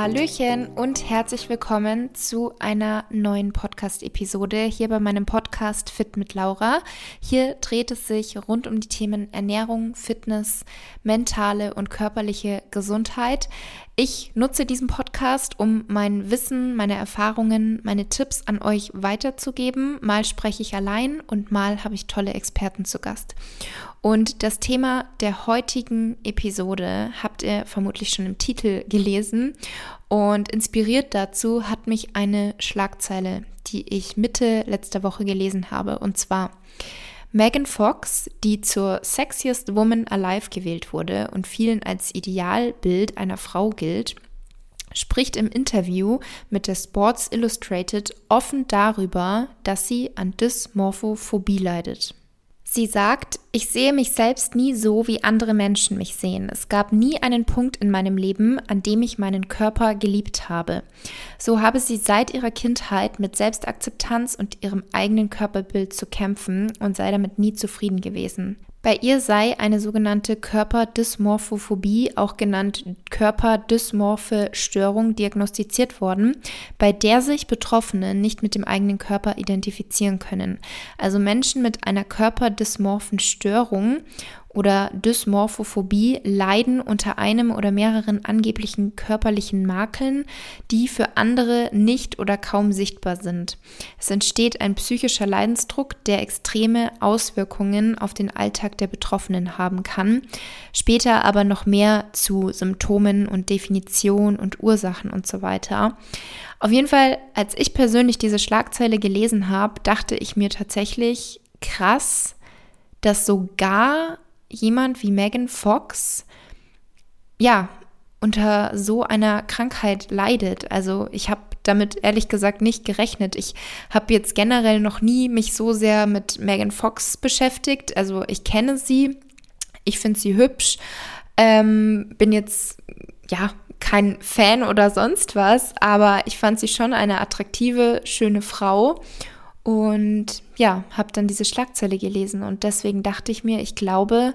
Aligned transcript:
Hallöchen 0.00 0.68
und 0.68 1.10
herzlich 1.10 1.48
willkommen 1.48 2.14
zu 2.14 2.54
einer 2.60 3.04
neuen 3.10 3.52
Podcast-Episode 3.52 4.58
hier 4.58 4.88
bei 4.88 5.00
meinem 5.00 5.26
Podcast 5.26 5.90
Fit 5.90 6.16
mit 6.16 6.34
Laura. 6.34 6.82
Hier 7.20 7.54
dreht 7.54 7.90
es 7.90 8.06
sich 8.06 8.36
rund 8.46 8.68
um 8.68 8.78
die 8.78 8.86
Themen 8.86 9.32
Ernährung, 9.32 9.96
Fitness, 9.96 10.64
mentale 11.02 11.74
und 11.74 11.90
körperliche 11.90 12.62
Gesundheit. 12.70 13.48
Ich 13.96 14.30
nutze 14.36 14.66
diesen 14.66 14.86
Podcast, 14.86 15.58
um 15.58 15.84
mein 15.88 16.30
Wissen, 16.30 16.76
meine 16.76 16.94
Erfahrungen, 16.94 17.80
meine 17.82 18.08
Tipps 18.08 18.42
an 18.46 18.62
euch 18.62 18.92
weiterzugeben. 18.94 19.98
Mal 20.00 20.24
spreche 20.24 20.62
ich 20.62 20.76
allein 20.76 21.18
und 21.26 21.50
mal 21.50 21.82
habe 21.82 21.96
ich 21.96 22.06
tolle 22.06 22.34
Experten 22.34 22.84
zu 22.84 23.00
Gast. 23.00 23.34
Und 24.08 24.42
das 24.42 24.58
Thema 24.58 25.04
der 25.20 25.46
heutigen 25.46 26.16
Episode 26.24 27.10
habt 27.22 27.42
ihr 27.42 27.66
vermutlich 27.66 28.08
schon 28.08 28.24
im 28.24 28.38
Titel 28.38 28.82
gelesen. 28.88 29.52
Und 30.08 30.50
inspiriert 30.50 31.12
dazu 31.12 31.68
hat 31.68 31.86
mich 31.86 32.16
eine 32.16 32.54
Schlagzeile, 32.58 33.44
die 33.66 33.86
ich 33.94 34.16
Mitte 34.16 34.64
letzter 34.66 35.02
Woche 35.02 35.26
gelesen 35.26 35.70
habe. 35.70 35.98
Und 35.98 36.16
zwar 36.16 36.52
Megan 37.32 37.66
Fox, 37.66 38.30
die 38.42 38.62
zur 38.62 39.00
Sexiest 39.02 39.76
Woman 39.76 40.08
Alive 40.08 40.48
gewählt 40.48 40.94
wurde 40.94 41.30
und 41.34 41.46
vielen 41.46 41.82
als 41.82 42.14
Idealbild 42.14 43.18
einer 43.18 43.36
Frau 43.36 43.68
gilt, 43.68 44.16
spricht 44.94 45.36
im 45.36 45.48
Interview 45.48 46.20
mit 46.48 46.66
der 46.66 46.76
Sports 46.76 47.28
Illustrated 47.30 48.14
offen 48.30 48.66
darüber, 48.68 49.48
dass 49.64 49.86
sie 49.86 50.16
an 50.16 50.34
Dysmorphophobie 50.34 51.58
leidet. 51.58 52.14
Sie 52.70 52.84
sagt, 52.86 53.40
ich 53.50 53.70
sehe 53.70 53.94
mich 53.94 54.12
selbst 54.12 54.54
nie 54.54 54.74
so, 54.74 55.06
wie 55.06 55.24
andere 55.24 55.54
Menschen 55.54 55.96
mich 55.96 56.16
sehen. 56.16 56.50
Es 56.52 56.68
gab 56.68 56.92
nie 56.92 57.22
einen 57.22 57.46
Punkt 57.46 57.78
in 57.78 57.90
meinem 57.90 58.18
Leben, 58.18 58.60
an 58.68 58.82
dem 58.82 59.00
ich 59.00 59.16
meinen 59.16 59.48
Körper 59.48 59.94
geliebt 59.94 60.50
habe. 60.50 60.82
So 61.38 61.62
habe 61.62 61.80
sie 61.80 61.96
seit 61.96 62.34
ihrer 62.34 62.50
Kindheit 62.50 63.20
mit 63.20 63.36
Selbstakzeptanz 63.36 64.34
und 64.34 64.62
ihrem 64.62 64.84
eigenen 64.92 65.30
Körperbild 65.30 65.94
zu 65.94 66.04
kämpfen 66.04 66.70
und 66.78 66.94
sei 66.94 67.10
damit 67.10 67.38
nie 67.38 67.54
zufrieden 67.54 68.02
gewesen. 68.02 68.58
Bei 68.88 68.98
ihr 69.02 69.20
sei 69.20 69.54
eine 69.60 69.80
sogenannte 69.80 70.34
Körperdysmorphophobie, 70.34 72.16
auch 72.16 72.38
genannt 72.38 72.86
Körperdysmorphe 73.10 74.48
Störung, 74.54 75.14
diagnostiziert 75.14 76.00
worden, 76.00 76.38
bei 76.78 76.92
der 76.92 77.20
sich 77.20 77.48
Betroffene 77.48 78.14
nicht 78.14 78.42
mit 78.42 78.54
dem 78.54 78.64
eigenen 78.64 78.96
Körper 78.96 79.36
identifizieren 79.36 80.18
können. 80.18 80.58
Also 80.96 81.18
Menschen 81.18 81.60
mit 81.60 81.86
einer 81.86 82.02
körperdysmorphen 82.02 83.18
Störung 83.18 83.98
oder 84.58 84.90
Dysmorphophobie 84.92 86.18
leiden 86.24 86.80
unter 86.80 87.16
einem 87.16 87.52
oder 87.52 87.70
mehreren 87.70 88.24
angeblichen 88.24 88.96
körperlichen 88.96 89.64
Makeln, 89.64 90.24
die 90.72 90.88
für 90.88 91.16
andere 91.16 91.70
nicht 91.72 92.18
oder 92.18 92.36
kaum 92.36 92.72
sichtbar 92.72 93.14
sind. 93.14 93.56
Es 94.00 94.10
entsteht 94.10 94.60
ein 94.60 94.74
psychischer 94.74 95.28
Leidensdruck, 95.28 96.02
der 96.06 96.22
extreme 96.22 96.90
Auswirkungen 96.98 97.96
auf 97.96 98.14
den 98.14 98.34
Alltag 98.34 98.76
der 98.78 98.88
Betroffenen 98.88 99.58
haben 99.58 99.84
kann, 99.84 100.22
später 100.72 101.24
aber 101.24 101.44
noch 101.44 101.64
mehr 101.64 102.06
zu 102.12 102.50
Symptomen 102.52 103.28
und 103.28 103.50
Definition 103.50 104.34
und 104.34 104.60
Ursachen 104.60 105.12
und 105.12 105.24
so 105.24 105.40
weiter. 105.40 105.96
Auf 106.58 106.72
jeden 106.72 106.88
Fall, 106.88 107.18
als 107.32 107.54
ich 107.56 107.74
persönlich 107.74 108.18
diese 108.18 108.40
Schlagzeile 108.40 108.98
gelesen 108.98 109.50
habe, 109.50 109.74
dachte 109.84 110.16
ich 110.16 110.34
mir 110.34 110.50
tatsächlich 110.50 111.40
krass, 111.60 112.34
dass 113.02 113.24
sogar 113.24 114.18
jemand 114.50 115.02
wie 115.02 115.10
Megan 115.10 115.48
Fox 115.48 116.24
ja 117.38 117.68
unter 118.20 118.76
so 118.76 119.04
einer 119.04 119.42
Krankheit 119.42 120.10
leidet. 120.10 120.70
Also 120.72 121.08
ich 121.12 121.30
habe 121.30 121.42
damit 121.62 121.98
ehrlich 122.02 122.28
gesagt 122.28 122.62
nicht 122.62 122.84
gerechnet. 122.84 123.36
Ich 123.36 123.54
habe 123.90 124.12
jetzt 124.12 124.34
generell 124.34 124.80
noch 124.80 125.00
nie 125.00 125.28
mich 125.28 125.52
so 125.52 125.72
sehr 125.72 126.06
mit 126.06 126.38
Megan 126.38 126.70
Fox 126.70 127.16
beschäftigt. 127.16 127.96
Also 127.96 128.24
ich 128.26 128.42
kenne 128.42 128.78
sie, 128.78 129.18
ich 129.84 129.98
finde 129.98 130.18
sie 130.18 130.34
hübsch, 130.34 130.78
ähm, 131.36 132.14
bin 132.18 132.32
jetzt 132.32 132.78
ja 133.30 133.52
kein 133.80 134.20
Fan 134.20 134.64
oder 134.64 134.90
sonst 134.90 135.36
was, 135.36 135.72
aber 135.80 136.22
ich 136.26 136.38
fand 136.38 136.58
sie 136.58 136.68
schon 136.68 136.92
eine 136.92 137.20
attraktive, 137.20 138.00
schöne 138.04 138.42
Frau 138.42 139.00
und 139.68 140.42
ja, 140.56 140.84
habe 140.92 141.12
dann 141.12 141.26
diese 141.26 141.44
Schlagzeile 141.44 141.98
gelesen 141.98 142.42
und 142.42 142.62
deswegen 142.62 143.02
dachte 143.02 143.30
ich 143.30 143.44
mir, 143.44 143.60
ich 143.60 143.74
glaube, 143.74 144.32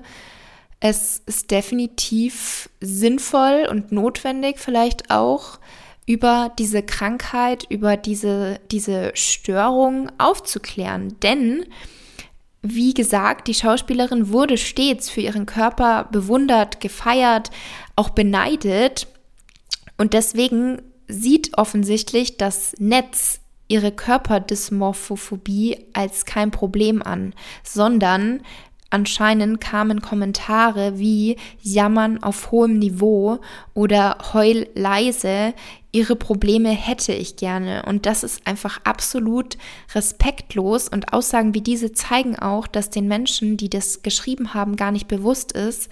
es 0.79 1.23
ist 1.25 1.49
definitiv 1.49 2.69
sinnvoll 2.79 3.67
und 3.67 3.91
notwendig 3.91 4.59
vielleicht 4.59 5.09
auch, 5.09 5.57
über 6.05 6.51
diese 6.59 6.83
Krankheit, 6.83 7.65
über 7.67 7.97
diese, 7.97 8.59
diese 8.69 9.11
Störung 9.15 10.11
aufzuklären. 10.19 11.19
Denn, 11.21 11.65
wie 12.61 12.93
gesagt, 12.93 13.47
die 13.47 13.55
Schauspielerin 13.55 14.29
wurde 14.29 14.59
stets 14.59 15.09
für 15.09 15.21
ihren 15.21 15.47
Körper 15.47 16.09
bewundert, 16.11 16.79
gefeiert, 16.79 17.49
auch 17.95 18.11
beneidet. 18.11 19.07
Und 19.97 20.13
deswegen 20.13 20.79
sieht 21.07 21.57
offensichtlich 21.57 22.37
das 22.37 22.75
Netz 22.77 23.39
ihre 23.67 23.91
Körperdysmorphophobie 23.91 25.77
als 25.93 26.25
kein 26.25 26.51
Problem 26.51 27.01
an, 27.01 27.33
sondern 27.63 28.41
anscheinend 28.89 29.59
kamen 29.59 30.01
Kommentare 30.01 30.99
wie 30.99 31.37
Jammern 31.61 32.21
auf 32.21 32.51
hohem 32.51 32.77
Niveau 32.77 33.39
oder 33.73 34.17
Heul 34.33 34.67
leise, 34.75 35.53
ihre 35.91 36.15
Probleme 36.15 36.69
hätte 36.69 37.13
ich 37.13 37.35
gerne. 37.35 37.83
Und 37.87 38.05
das 38.05 38.23
ist 38.23 38.45
einfach 38.45 38.79
absolut 38.83 39.57
respektlos. 39.95 40.89
Und 40.89 41.13
Aussagen 41.13 41.53
wie 41.53 41.61
diese 41.61 41.93
zeigen 41.93 42.37
auch, 42.37 42.67
dass 42.67 42.89
den 42.89 43.07
Menschen, 43.07 43.57
die 43.57 43.69
das 43.69 44.03
geschrieben 44.03 44.53
haben, 44.53 44.75
gar 44.75 44.91
nicht 44.91 45.07
bewusst 45.07 45.51
ist, 45.53 45.89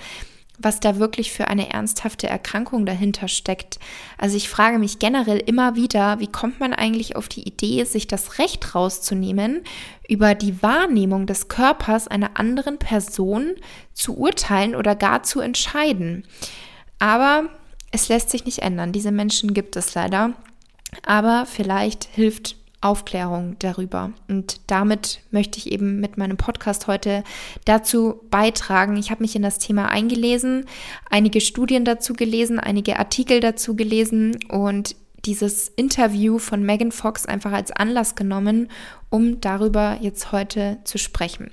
was 0.62 0.80
da 0.80 0.98
wirklich 0.98 1.32
für 1.32 1.48
eine 1.48 1.70
ernsthafte 1.72 2.28
Erkrankung 2.28 2.86
dahinter 2.86 3.28
steckt. 3.28 3.80
Also 4.18 4.38
ich 4.38 4.50
frage 4.50 4.80
mich 4.80 5.00
generell 5.00 5.40
immer 5.40 5.76
wieder, 5.76 6.20
wie 6.20 6.28
kommt 6.28 6.60
man 6.60 6.74
eigentlich 6.74 7.16
auf 7.16 7.28
die 7.28 7.48
Idee, 7.48 7.84
sich 7.84 8.08
das 8.08 8.40
Recht 8.40 8.76
rauszunehmen, 8.76 9.62
über 10.08 10.36
die 10.36 10.62
Wahrnehmung 10.62 11.26
des 11.26 11.48
Körpers 11.48 12.08
einer 12.08 12.32
anderen 12.40 12.78
Person 12.78 13.54
zu 13.94 14.18
urteilen 14.18 14.76
oder 14.76 14.96
gar 14.96 15.24
zu 15.24 15.40
entscheiden. 15.40 16.26
Aber 17.00 17.50
es 17.92 18.10
lässt 18.10 18.30
sich 18.30 18.46
nicht 18.46 18.60
ändern. 18.60 18.92
Diese 18.92 19.12
Menschen 19.12 19.54
gibt 19.54 19.76
es 19.76 19.96
leider. 19.96 20.34
Aber 21.06 21.46
vielleicht 21.46 22.06
hilft 22.06 22.56
Aufklärung 22.82 23.56
darüber. 23.60 24.12
Und 24.28 24.60
damit 24.68 25.22
möchte 25.30 25.60
ich 25.60 25.72
eben 25.72 26.00
mit 26.00 26.18
meinem 26.18 26.38
Podcast 26.38 26.88
heute 26.88 27.24
dazu 27.66 28.20
beitragen. 28.32 28.98
Ich 28.98 29.12
habe 29.12 29.22
mich 29.22 29.36
in 29.36 29.44
das 29.44 29.60
Thema 29.60 29.90
eingelesen, 29.90 30.66
einige 31.10 31.42
Studien 31.42 31.86
dazu 31.86 32.14
gelesen, 32.14 32.60
einige 32.60 32.98
Artikel 32.98 33.40
dazu 33.40 33.76
gelesen 33.76 34.40
und 34.50 34.96
dieses 35.26 35.70
Interview 35.70 36.40
von 36.40 36.64
Megan 36.64 36.92
Fox 36.92 37.28
einfach 37.28 37.52
als 37.52 37.72
Anlass 37.72 38.16
genommen, 38.16 38.70
um 39.12 39.40
darüber 39.40 40.00
jetzt 40.02 40.32
heute 40.32 40.80
zu 40.84 40.98
sprechen. 40.98 41.52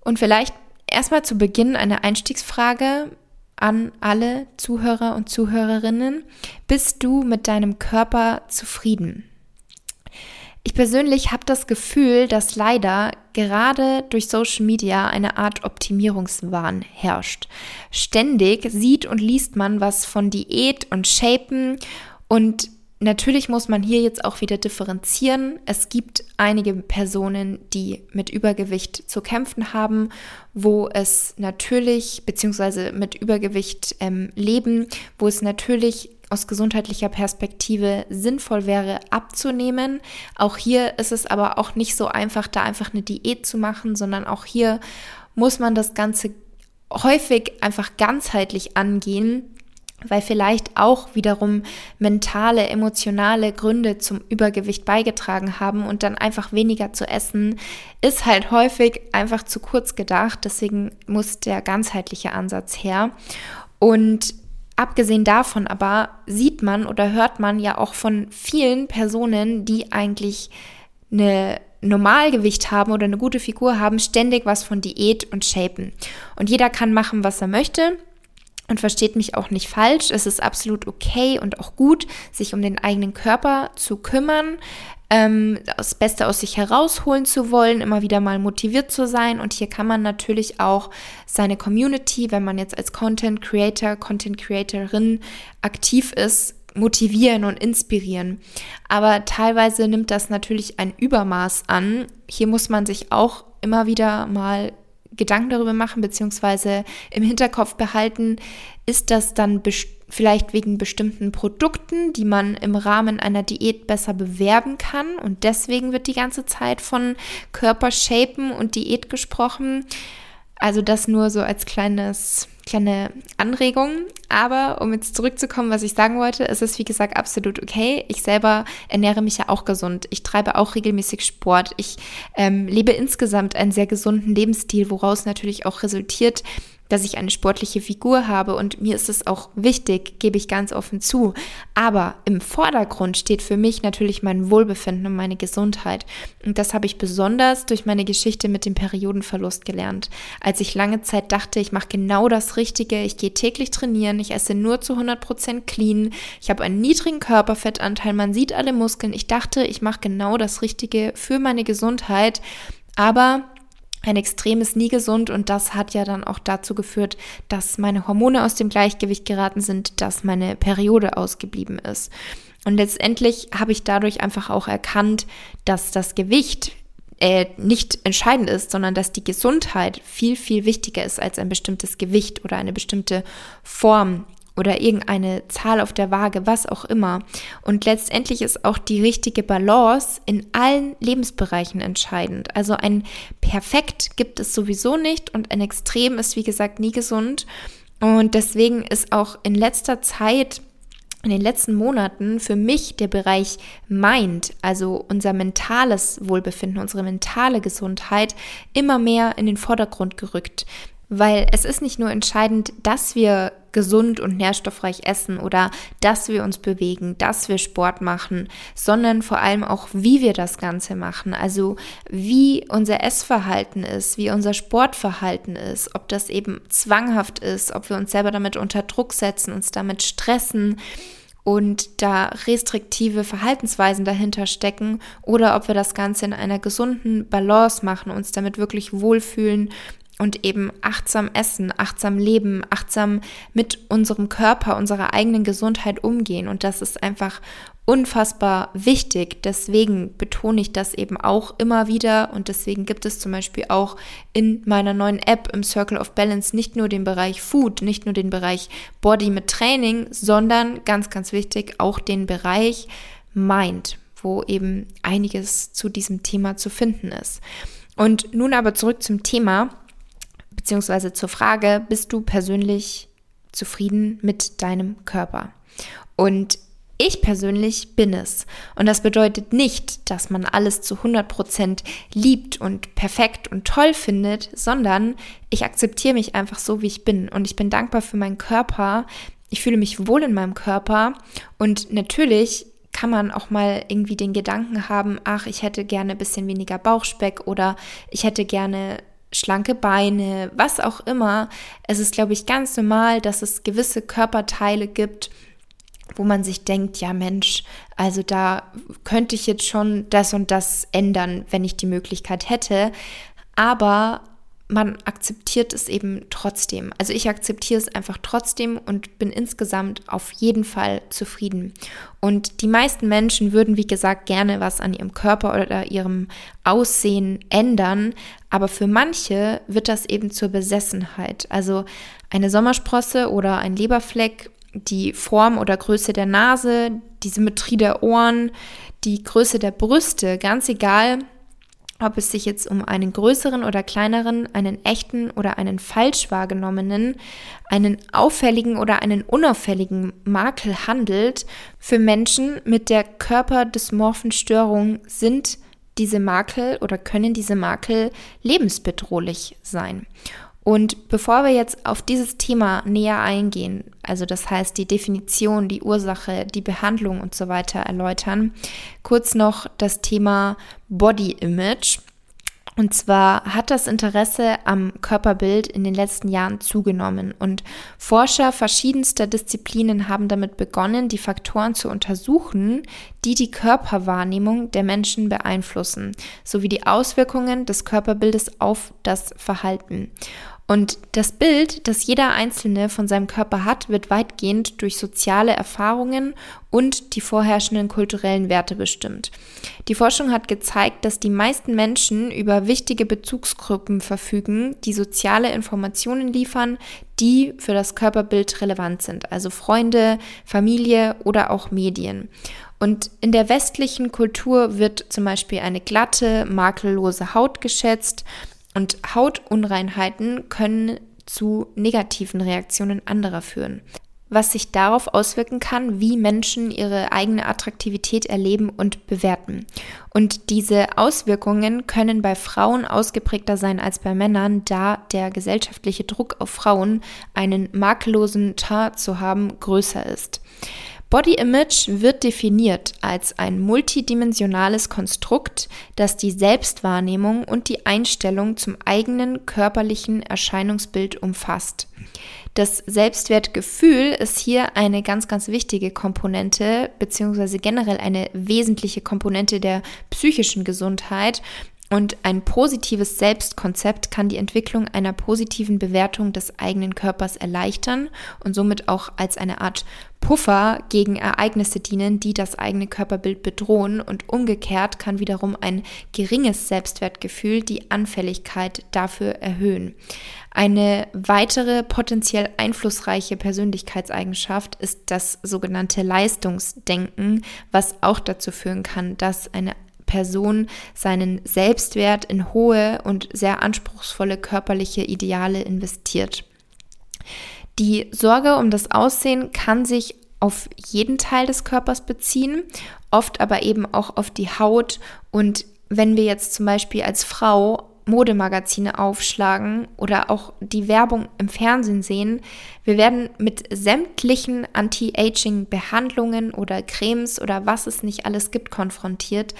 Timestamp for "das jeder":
391.88-392.30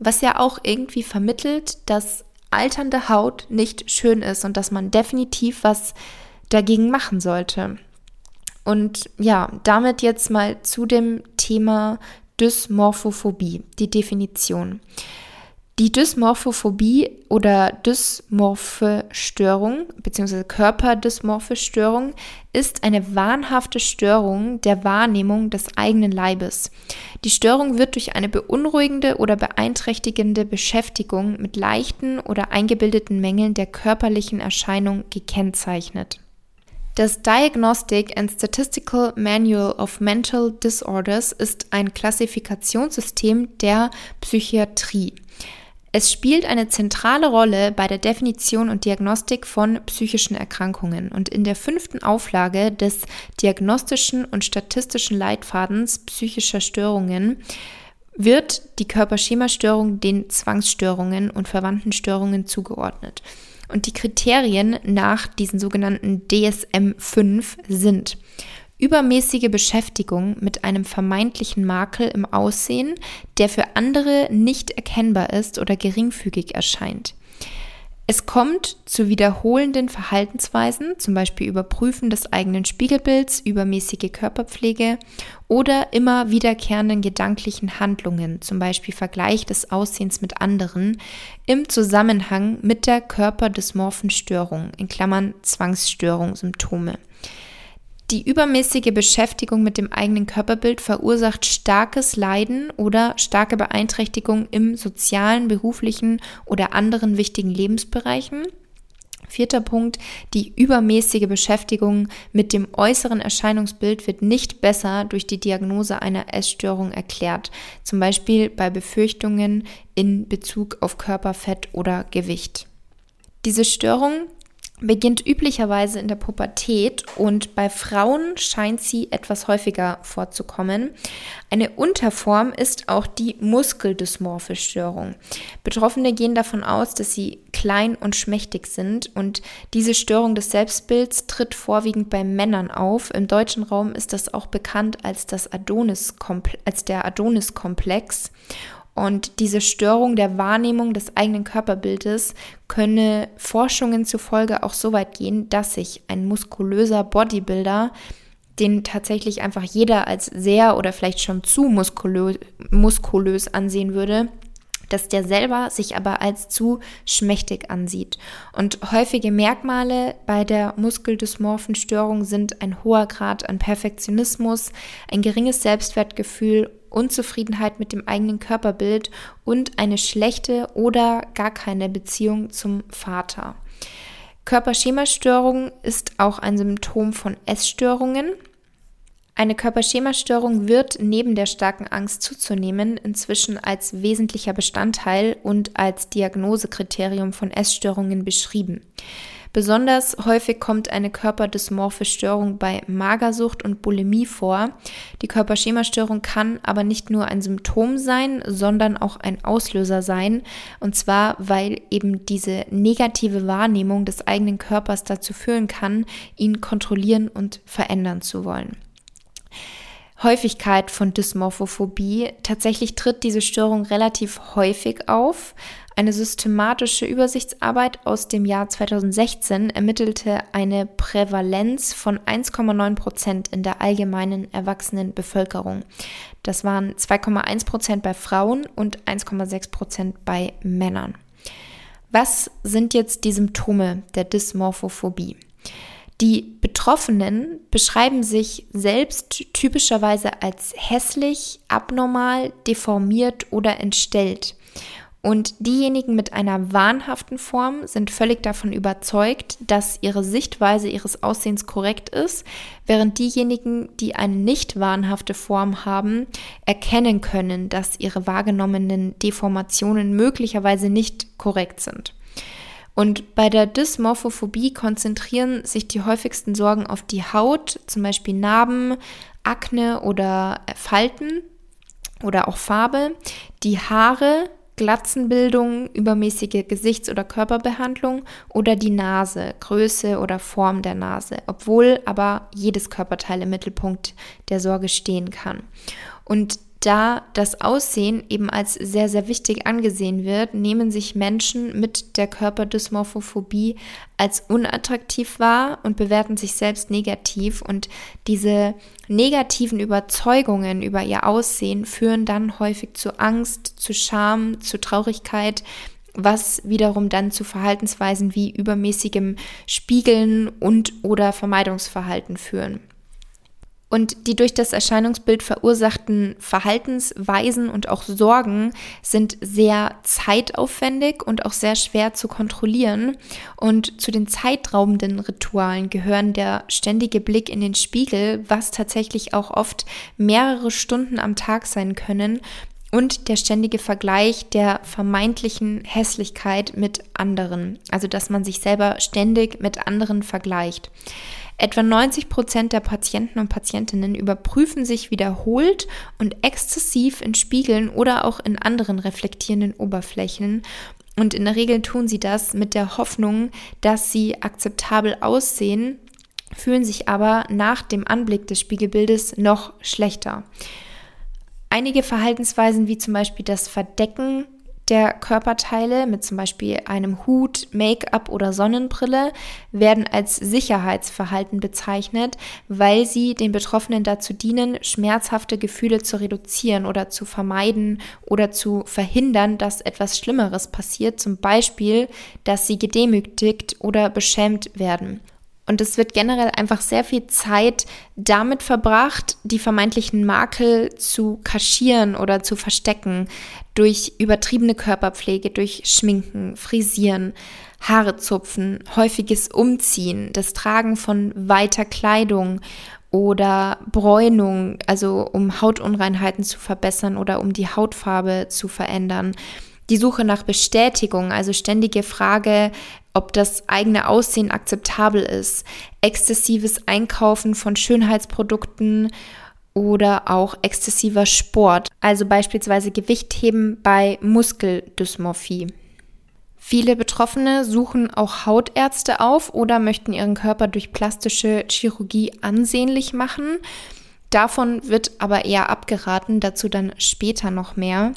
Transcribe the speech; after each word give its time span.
was 0.00 0.22
ja 0.22 0.40
auch 0.40 0.58
irgendwie 0.64 1.04
vermittelt, 1.04 1.78
dass 1.86 2.24
alternde 2.50 3.08
Haut 3.08 3.46
nicht 3.48 3.88
schön 3.90 4.22
ist 4.22 4.44
und 4.44 4.56
dass 4.56 4.72
man 4.72 4.90
definitiv 4.90 5.62
was 5.62 5.94
dagegen 6.48 6.90
machen 6.90 7.20
sollte. 7.20 7.76
Und 8.64 9.08
ja, 9.18 9.52
damit 9.62 10.02
jetzt 10.02 10.30
mal 10.30 10.60
zu 10.62 10.84
dem 10.86 11.22
Thema 11.36 11.98
Dysmorphophobie, 12.40 13.62
die 13.78 13.90
Definition. 13.90 14.80
Die 15.80 15.90
Dysmorphophobie 15.90 17.08
oder 17.30 17.72
dysmorphe 17.72 19.06
Störung 19.12 19.86
bzw. 20.02 20.44
Körperdysmorphe 20.44 21.56
Störung 21.56 22.12
ist 22.52 22.84
eine 22.84 23.14
wahnhafte 23.14 23.80
Störung 23.80 24.60
der 24.60 24.84
Wahrnehmung 24.84 25.48
des 25.48 25.68
eigenen 25.78 26.12
Leibes. 26.12 26.70
Die 27.24 27.30
Störung 27.30 27.78
wird 27.78 27.94
durch 27.94 28.14
eine 28.14 28.28
beunruhigende 28.28 29.16
oder 29.16 29.36
beeinträchtigende 29.36 30.44
Beschäftigung 30.44 31.40
mit 31.40 31.56
leichten 31.56 32.20
oder 32.20 32.52
eingebildeten 32.52 33.18
Mängeln 33.22 33.54
der 33.54 33.64
körperlichen 33.64 34.40
Erscheinung 34.40 35.04
gekennzeichnet. 35.08 36.20
Das 36.94 37.22
Diagnostic 37.22 38.18
and 38.18 38.30
Statistical 38.30 39.14
Manual 39.16 39.72
of 39.78 40.00
Mental 40.00 40.52
Disorders 40.52 41.32
ist 41.32 41.68
ein 41.70 41.94
Klassifikationssystem 41.94 43.56
der 43.56 43.90
Psychiatrie. 44.20 45.14
Es 45.92 46.12
spielt 46.12 46.44
eine 46.44 46.68
zentrale 46.68 47.28
Rolle 47.28 47.72
bei 47.72 47.88
der 47.88 47.98
Definition 47.98 48.68
und 48.68 48.84
Diagnostik 48.84 49.44
von 49.44 49.80
psychischen 49.86 50.36
Erkrankungen 50.36 51.08
und 51.08 51.28
in 51.28 51.42
der 51.42 51.56
fünften 51.56 52.02
Auflage 52.02 52.70
des 52.70 53.00
Diagnostischen 53.42 54.24
und 54.24 54.44
Statistischen 54.44 55.18
Leitfadens 55.18 55.98
psychischer 55.98 56.60
Störungen 56.60 57.42
wird 58.16 58.78
die 58.78 58.86
Körperschemastörung 58.86 59.98
den 59.98 60.30
Zwangsstörungen 60.30 61.30
und 61.30 61.48
verwandten 61.48 61.90
Störungen 61.90 62.46
zugeordnet. 62.46 63.22
Und 63.68 63.86
die 63.86 63.92
Kriterien 63.92 64.78
nach 64.84 65.26
diesen 65.26 65.58
sogenannten 65.58 66.22
DSM-5 66.28 67.44
sind 67.68 68.16
übermäßige 68.80 69.50
Beschäftigung 69.50 70.36
mit 70.40 70.64
einem 70.64 70.84
vermeintlichen 70.84 71.64
Makel 71.64 72.08
im 72.08 72.24
Aussehen, 72.24 72.94
der 73.38 73.48
für 73.48 73.76
andere 73.76 74.28
nicht 74.30 74.72
erkennbar 74.72 75.32
ist 75.32 75.58
oder 75.58 75.76
geringfügig 75.76 76.54
erscheint. 76.54 77.14
Es 78.10 78.26
kommt 78.26 78.76
zu 78.86 79.06
wiederholenden 79.06 79.88
Verhaltensweisen, 79.88 80.98
zum 80.98 81.14
Beispiel 81.14 81.46
Überprüfen 81.46 82.10
des 82.10 82.32
eigenen 82.32 82.64
Spiegelbilds, 82.64 83.38
übermäßige 83.38 84.10
Körperpflege 84.10 84.98
oder 85.46 85.92
immer 85.92 86.28
wiederkehrenden 86.28 87.02
gedanklichen 87.02 87.78
Handlungen, 87.78 88.42
zum 88.42 88.58
Beispiel 88.58 88.92
Vergleich 88.92 89.46
des 89.46 89.70
Aussehens 89.70 90.22
mit 90.22 90.40
anderen, 90.40 91.00
im 91.46 91.68
Zusammenhang 91.68 92.58
mit 92.62 92.88
der 92.88 93.00
körperdysmorphen 93.00 94.10
Störung, 94.10 94.72
in 94.76 94.88
Klammern 94.88 95.34
Zwangsstörung, 95.42 96.34
Symptome. 96.34 96.98
Die 98.10 98.28
übermäßige 98.28 98.92
Beschäftigung 98.92 99.62
mit 99.62 99.78
dem 99.78 99.92
eigenen 99.92 100.26
Körperbild 100.26 100.80
verursacht 100.80 101.46
starkes 101.46 102.16
Leiden 102.16 102.72
oder 102.76 103.14
starke 103.16 103.56
Beeinträchtigung 103.56 104.48
im 104.50 104.76
sozialen, 104.76 105.46
beruflichen 105.46 106.20
oder 106.44 106.72
anderen 106.74 107.16
wichtigen 107.16 107.50
Lebensbereichen. 107.50 108.42
Vierter 109.28 109.60
Punkt, 109.60 110.00
die 110.34 110.52
übermäßige 110.56 111.28
Beschäftigung 111.28 112.08
mit 112.32 112.52
dem 112.52 112.66
äußeren 112.72 113.20
Erscheinungsbild 113.20 114.08
wird 114.08 114.22
nicht 114.22 114.60
besser 114.60 115.04
durch 115.04 115.28
die 115.28 115.38
Diagnose 115.38 116.02
einer 116.02 116.34
Essstörung 116.34 116.90
erklärt, 116.90 117.52
zum 117.84 118.00
Beispiel 118.00 118.50
bei 118.50 118.70
Befürchtungen 118.70 119.68
in 119.94 120.26
Bezug 120.26 120.78
auf 120.80 120.98
Körperfett 120.98 121.68
oder 121.70 122.06
Gewicht. 122.10 122.66
Diese 123.44 123.64
Störung 123.64 124.26
beginnt 124.80 125.26
üblicherweise 125.26 125.98
in 125.98 126.08
der 126.08 126.16
Pubertät 126.16 127.04
und 127.16 127.54
bei 127.54 127.68
Frauen 127.68 128.36
scheint 128.36 128.80
sie 128.80 129.12
etwas 129.12 129.48
häufiger 129.48 129.98
vorzukommen. 130.02 130.90
Eine 131.50 131.70
Unterform 131.70 132.52
ist 132.52 132.88
auch 132.88 133.06
die 133.06 133.36
muskeldysmorphe 133.40 134.56
Störung. 134.56 135.14
Betroffene 135.64 136.12
gehen 136.12 136.34
davon 136.34 136.64
aus, 136.64 136.94
dass 136.94 137.14
sie 137.14 137.40
klein 137.52 137.94
und 137.94 138.16
schmächtig 138.16 138.66
sind 138.66 139.14
und 139.14 139.42
diese 139.74 139.94
Störung 139.94 140.34
des 140.34 140.50
Selbstbilds 140.50 141.26
tritt 141.26 141.54
vorwiegend 141.54 142.08
bei 142.10 142.24
Männern 142.24 142.70
auf. 142.70 143.12
Im 143.14 143.26
deutschen 143.26 143.62
Raum 143.62 143.92
ist 143.92 144.12
das 144.12 144.32
auch 144.32 144.46
bekannt 144.46 145.04
als, 145.04 145.26
das 145.26 145.52
Adonis 145.52 146.14
als 146.64 146.84
der 146.84 147.04
Adonis-Komplex 147.04 148.30
und 148.94 149.38
diese 149.40 149.60
Störung 149.60 150.16
der 150.16 150.36
Wahrnehmung 150.36 150.92
des 150.92 151.16
eigenen 151.16 151.44
Körperbildes 151.44 152.34
könne 152.68 153.28
Forschungen 153.36 154.04
zufolge 154.04 154.62
auch 154.62 154.74
so 154.74 154.92
weit 154.92 155.16
gehen, 155.16 155.48
dass 155.48 155.74
sich 155.74 156.02
ein 156.08 156.26
muskulöser 156.26 157.04
Bodybuilder, 157.04 157.92
den 158.58 158.84
tatsächlich 158.84 159.42
einfach 159.42 159.62
jeder 159.62 160.06
als 160.06 160.26
sehr 160.26 160.76
oder 160.76 160.92
vielleicht 160.92 161.20
schon 161.20 161.42
zu 161.44 161.62
muskulö 161.64 162.34
muskulös 162.70 163.54
ansehen 163.54 163.94
würde, 163.94 164.28
dass 164.90 165.08
der 165.08 165.24
selber 165.24 165.70
sich 165.70 165.96
aber 165.96 166.20
als 166.20 166.48
zu 166.48 166.80
schmächtig 167.06 167.70
ansieht. 167.70 168.18
Und 168.52 168.78
häufige 168.92 169.30
Merkmale 169.30 170.16
bei 170.26 170.44
der 170.44 170.74
muskeldysmorphen 170.76 171.74
Störung 171.74 172.24
sind 172.24 172.60
ein 172.60 172.84
hoher 172.84 173.06
Grad 173.06 173.48
an 173.48 173.58
Perfektionismus, 173.58 174.72
ein 175.10 175.22
geringes 175.22 175.62
Selbstwertgefühl 175.62 176.70
Unzufriedenheit 176.90 177.78
mit 177.78 177.92
dem 177.92 178.06
eigenen 178.06 178.38
Körperbild 178.38 179.10
und 179.44 179.78
eine 179.78 179.98
schlechte 179.98 180.68
oder 180.74 181.22
gar 181.34 181.50
keine 181.50 181.88
Beziehung 181.88 182.50
zum 182.50 182.82
Vater. 182.90 183.54
Körperschemastörung 184.44 185.70
ist 185.82 186.12
auch 186.18 186.38
ein 186.38 186.58
Symptom 186.58 187.12
von 187.12 187.36
Essstörungen. 187.46 188.32
Eine 189.36 189.54
Körperschemastörung 189.54 190.68
wird 190.68 190.98
neben 191.00 191.34
der 191.34 191.46
starken 191.46 191.86
Angst 191.86 192.22
zuzunehmen 192.22 192.96
inzwischen 192.96 193.56
als 193.58 194.02
wesentlicher 194.02 194.52
Bestandteil 194.52 195.36
und 195.42 195.78
als 195.78 196.10
Diagnosekriterium 196.10 197.32
von 197.32 197.50
Essstörungen 197.50 198.24
beschrieben. 198.24 198.82
Besonders 199.52 200.16
häufig 200.24 200.60
kommt 200.60 200.90
eine 200.90 201.10
körperdysmorphe 201.10 202.04
Störung 202.04 202.58
bei 202.58 202.82
Magersucht 202.86 203.64
und 203.64 203.82
Bulimie 203.82 204.26
vor. 204.26 204.70
Die 205.22 205.28
Körperschemastörung 205.28 206.22
kann 206.22 206.60
aber 206.62 206.84
nicht 206.84 207.10
nur 207.10 207.26
ein 207.26 207.42
Symptom 207.42 207.98
sein, 207.98 208.42
sondern 208.46 208.96
auch 208.96 209.16
ein 209.16 209.44
Auslöser 209.44 210.02
sein. 210.02 210.42
Und 210.78 210.94
zwar, 210.94 211.34
weil 211.38 211.80
eben 211.90 212.24
diese 212.26 212.64
negative 212.70 213.48
Wahrnehmung 213.48 214.04
des 214.04 214.24
eigenen 214.26 214.58
Körpers 214.58 215.02
dazu 215.02 215.32
führen 215.32 215.66
kann, 215.66 216.06
ihn 216.36 216.60
kontrollieren 216.60 217.26
und 217.26 217.60
verändern 217.64 218.22
zu 218.22 218.44
wollen. 218.44 218.76
Häufigkeit 220.22 220.90
von 220.90 221.14
Dysmorphophobie. 221.14 222.32
Tatsächlich 222.42 222.94
tritt 222.94 223.22
diese 223.22 223.40
Störung 223.40 223.86
relativ 223.86 224.54
häufig 224.54 225.08
auf. 225.08 225.54
Eine 226.00 226.14
systematische 226.14 227.04
Übersichtsarbeit 227.04 228.06
aus 228.06 228.26
dem 228.26 228.46
Jahr 228.46 228.70
2016 228.70 229.68
ermittelte 229.68 230.38
eine 230.52 230.86
Prävalenz 230.86 231.92
von 231.92 232.18
1,9 232.20 232.94
Prozent 232.94 233.48
in 233.48 233.62
der 233.62 233.82
allgemeinen 233.82 234.50
erwachsenen 234.50 235.12
Bevölkerung. 235.12 235.84
Das 236.42 236.64
waren 236.64 236.94
2,1 236.94 237.66
Prozent 237.66 238.02
bei 238.02 238.14
Frauen 238.14 238.66
und 238.76 239.02
1,6 239.04 239.70
Prozent 239.70 240.24
bei 240.24 240.54
Männern. 240.62 241.16
Was 242.10 242.50
sind 242.62 242.94
jetzt 242.94 243.24
die 243.24 243.32
Symptome 243.32 244.02
der 244.14 244.24
Dysmorphophobie? 244.24 245.36
Die 246.22 246.56
Betroffenen 246.62 247.60
beschreiben 247.70 248.22
sich 248.22 248.66
selbst 248.72 249.52
typischerweise 249.52 250.42
als 250.42 250.72
hässlich, 250.74 251.60
abnormal, 251.68 252.54
deformiert 252.66 253.48
oder 253.50 253.80
entstellt. 253.80 254.56
Und 255.22 255.54
diejenigen 255.58 256.14
mit 256.14 256.32
einer 256.32 256.72
wahnhaften 256.72 257.36
Form 257.36 257.86
sind 257.86 258.10
völlig 258.10 258.42
davon 258.42 258.72
überzeugt, 258.72 259.58
dass 259.60 259.98
ihre 260.00 260.24
Sichtweise 260.24 260.88
ihres 260.88 261.22
Aussehens 261.22 261.66
korrekt 261.66 262.08
ist, 262.08 262.46
während 262.86 263.18
diejenigen, 263.18 263.90
die 263.98 264.14
eine 264.14 264.34
nicht 264.34 264.80
wahnhafte 264.80 265.34
Form 265.34 265.84
haben, 265.84 266.26
erkennen 266.64 267.20
können, 267.20 267.68
dass 267.68 268.00
ihre 268.00 268.26
wahrgenommenen 268.26 269.18
Deformationen 269.18 270.16
möglicherweise 270.16 270.88
nicht 270.88 271.36
korrekt 271.36 271.80
sind. 271.80 272.14
Und 272.94 273.34
bei 273.34 273.50
der 273.50 273.66
Dysmorphophobie 273.66 274.72
konzentrieren 274.72 275.64
sich 275.64 275.86
die 275.86 276.02
häufigsten 276.02 276.54
Sorgen 276.54 276.86
auf 276.86 277.02
die 277.02 277.22
Haut, 277.22 277.78
zum 277.86 278.02
Beispiel 278.02 278.34
Narben, 278.34 278.96
Akne 279.42 280.00
oder 280.00 280.62
Falten 280.74 281.42
oder 282.22 282.48
auch 282.48 282.56
Farbe, 282.56 283.12
die 283.62 283.78
Haare, 283.78 284.50
Glatzenbildung, 284.80 285.90
übermäßige 285.92 286.66
Gesichts- 286.66 287.10
oder 287.10 287.22
Körperbehandlung 287.22 288.22
oder 288.48 288.76
die 288.76 288.88
Nase, 288.88 289.54
Größe 289.60 290.18
oder 290.18 290.38
Form 290.38 290.80
der 290.80 290.94
Nase, 290.94 291.36
obwohl 291.46 292.00
aber 292.06 292.48
jedes 292.54 292.88
Körperteil 292.88 293.42
im 293.42 293.50
Mittelpunkt 293.50 294.14
der 294.48 294.58
Sorge 294.58 294.88
stehen 294.88 295.28
kann. 295.28 295.64
Und 296.24 296.60
da 296.80 297.22
das 297.34 297.60
Aussehen 297.60 298.24
eben 298.30 298.48
als 298.48 298.72
sehr, 298.74 299.10
sehr 299.10 299.28
wichtig 299.28 299.66
angesehen 299.66 300.24
wird, 300.24 300.54
nehmen 300.54 300.90
sich 300.90 301.14
Menschen 301.14 301.78
mit 301.78 302.16
der 302.16 302.26
Körperdysmorphophobie 302.26 303.76
als 304.16 304.40
unattraktiv 304.48 305.38
wahr 305.38 305.78
und 305.82 305.98
bewerten 305.98 306.38
sich 306.38 306.54
selbst 306.54 306.90
negativ. 306.90 307.60
Und 307.60 307.90
diese 308.26 308.74
negativen 309.08 309.78
Überzeugungen 309.78 310.80
über 310.80 311.02
ihr 311.02 311.26
Aussehen 311.26 311.84
führen 311.84 312.24
dann 312.24 312.58
häufig 312.58 312.94
zu 312.94 313.20
Angst, 313.20 313.74
zu 313.76 313.92
Scham, 313.92 314.62
zu 314.62 314.80
Traurigkeit, 314.80 315.62
was 316.14 316.62
wiederum 316.64 317.10
dann 317.10 317.30
zu 317.30 317.44
Verhaltensweisen 317.44 318.34
wie 318.34 318.50
übermäßigem 318.50 319.36
Spiegeln 319.66 320.48
und 320.48 320.94
oder 321.02 321.34
Vermeidungsverhalten 321.34 322.38
führen. 322.38 322.80
Und 323.90 324.28
die 324.28 324.36
durch 324.36 324.54
das 324.54 324.72
Erscheinungsbild 324.72 325.42
verursachten 325.42 326.36
Verhaltensweisen 326.38 327.68
und 327.68 327.88
auch 327.88 328.04
Sorgen 328.04 328.72
sind 329.02 329.36
sehr 329.40 329.96
zeitaufwendig 330.04 331.26
und 331.26 331.44
auch 331.44 331.52
sehr 331.52 331.74
schwer 331.74 332.14
zu 332.14 332.28
kontrollieren. 332.28 333.16
Und 333.56 334.00
zu 334.00 334.12
den 334.12 334.28
zeitraubenden 334.28 335.18
Ritualen 335.18 335.90
gehören 335.90 336.32
der 336.32 336.62
ständige 336.68 337.20
Blick 337.20 337.48
in 337.48 337.60
den 337.60 337.74
Spiegel, 337.74 338.44
was 338.48 338.70
tatsächlich 338.70 339.34
auch 339.34 339.50
oft 339.50 339.84
mehrere 340.16 340.70
Stunden 340.70 341.18
am 341.18 341.34
Tag 341.34 341.66
sein 341.66 341.96
können, 341.96 342.40
und 342.92 343.28
der 343.28 343.36
ständige 343.36 343.78
Vergleich 343.78 344.48
der 344.48 344.80
vermeintlichen 344.82 345.84
Hässlichkeit 345.84 346.76
mit 346.76 347.04
anderen. 347.14 347.78
Also 347.90 348.08
dass 348.08 348.30
man 348.30 348.44
sich 348.44 348.60
selber 348.60 348.96
ständig 348.98 349.60
mit 349.60 349.86
anderen 349.86 350.22
vergleicht. 350.22 350.90
Etwa 351.60 351.82
90 351.82 352.30
Prozent 352.30 352.72
der 352.72 352.80
Patienten 352.80 353.38
und 353.38 353.48
Patientinnen 353.48 354.14
überprüfen 354.14 354.86
sich 354.86 355.10
wiederholt 355.10 355.88
und 356.16 356.34
exzessiv 356.40 357.20
in 357.20 357.34
Spiegeln 357.34 357.90
oder 357.90 358.24
auch 358.24 358.40
in 358.40 358.56
anderen 358.56 358.98
reflektierenden 358.98 359.74
Oberflächen. 359.74 360.62
Und 361.18 361.34
in 361.34 361.44
der 361.44 361.56
Regel 361.56 361.82
tun 361.82 362.08
sie 362.08 362.18
das 362.18 362.54
mit 362.54 362.72
der 362.72 362.96
Hoffnung, 362.96 363.50
dass 363.82 364.10
sie 364.10 364.42
akzeptabel 364.42 365.18
aussehen, 365.20 365.98
fühlen 366.56 366.82
sich 366.82 367.08
aber 367.08 367.44
nach 367.50 367.82
dem 367.82 368.08
Anblick 368.08 368.46
des 368.46 368.58
Spiegelbildes 368.58 369.36
noch 369.36 369.74
schlechter. 369.82 370.44
Einige 371.68 372.02
Verhaltensweisen 372.02 372.88
wie 372.88 372.96
zum 372.96 373.12
Beispiel 373.12 373.44
das 373.44 373.68
Verdecken 373.68 374.46
der 374.90 375.12
Körperteile 375.14 376.06
mit 376.06 376.24
zum 376.24 376.36
Beispiel 376.36 376.80
einem 376.84 377.26
Hut, 377.26 377.68
Make-up 377.72 378.28
oder 378.28 378.52
Sonnenbrille 378.52 379.32
werden 379.72 380.06
als 380.10 380.36
Sicherheitsverhalten 380.36 381.60
bezeichnet, 381.60 382.36
weil 382.68 383.06
sie 383.06 383.34
den 383.34 383.52
Betroffenen 383.52 384.02
dazu 384.02 384.34
dienen, 384.34 384.78
schmerzhafte 384.82 385.56
Gefühle 385.58 386.02
zu 386.02 386.20
reduzieren 386.20 386.86
oder 386.86 387.08
zu 387.08 387.24
vermeiden 387.24 388.02
oder 388.22 388.50
zu 388.50 388.82
verhindern, 388.84 389.56
dass 389.56 389.80
etwas 389.80 390.18
Schlimmeres 390.18 390.68
passiert, 390.68 391.20
zum 391.20 391.36
Beispiel, 391.36 392.08
dass 392.44 392.66
sie 392.66 392.78
gedemütigt 392.78 393.76
oder 393.78 394.10
beschämt 394.10 394.70
werden. 394.74 395.20
Und 395.70 395.80
es 395.80 395.96
wird 395.96 396.14
generell 396.14 396.50
einfach 396.56 396.80
sehr 396.80 397.04
viel 397.04 397.28
Zeit 397.28 397.86
damit 398.16 398.60
verbracht, 398.60 399.36
die 399.44 399.60
vermeintlichen 399.60 400.26
Makel 400.26 400.92
zu 400.96 401.38
kaschieren 401.44 402.16
oder 402.16 402.42
zu 402.42 402.56
verstecken 402.56 403.28
durch 403.76 404.14
übertriebene 404.18 404.74
Körperpflege, 404.74 405.50
durch 405.50 405.82
Schminken, 405.84 406.56
Frisieren, 406.56 407.34
Haare 407.80 408.16
zupfen, 408.16 408.82
häufiges 408.96 409.46
Umziehen, 409.46 410.30
das 410.32 410.54
Tragen 410.54 410.96
von 410.96 411.32
weiter 411.36 411.84
Kleidung 411.84 412.60
oder 413.12 413.78
Bräunung, 413.92 414.76
also 414.88 415.24
um 415.32 415.60
Hautunreinheiten 415.60 416.42
zu 416.42 416.58
verbessern 416.58 417.16
oder 417.16 417.40
um 417.40 417.52
die 417.52 417.68
Hautfarbe 417.68 418.46
zu 418.48 418.66
verändern 418.66 419.36
Die 419.90 419.96
Suche 419.96 420.24
nach 420.24 420.44
Bestätigung, 420.44 421.32
also 421.32 421.52
ständige 421.52 422.04
Frage, 422.04 422.70
ob 423.12 423.32
das 423.32 423.68
eigene 423.68 424.08
Aussehen 424.08 424.52
akzeptabel 424.52 425.20
ist, 425.20 425.64
exzessives 426.00 426.86
Einkaufen 426.86 427.56
von 427.56 427.74
Schönheitsprodukten 427.74 429.10
oder 429.74 430.30
auch 430.30 430.54
exzessiver 430.62 431.26
Sport, 431.26 431.88
also 432.00 432.24
beispielsweise 432.24 432.92
Gewichtheben 432.92 433.78
bei 433.82 434.18
Muskeldysmorphie. 434.22 435.66
Viele 436.56 436.94
Betroffene 436.94 437.64
suchen 437.64 438.14
auch 438.14 438.46
Hautärzte 438.46 439.18
auf 439.18 439.54
oder 439.54 439.80
möchten 439.80 440.12
ihren 440.12 440.34
Körper 440.34 440.68
durch 440.68 440.92
plastische 440.92 441.64
Chirurgie 441.68 442.32
ansehnlich 442.42 443.12
machen. 443.12 443.58
Davon 444.28 444.86
wird 444.86 445.12
aber 445.18 445.46
eher 445.46 445.68
abgeraten, 445.68 446.38
dazu 446.38 446.68
dann 446.68 446.92
später 446.98 447.50
noch 447.50 447.74
mehr. 447.74 448.12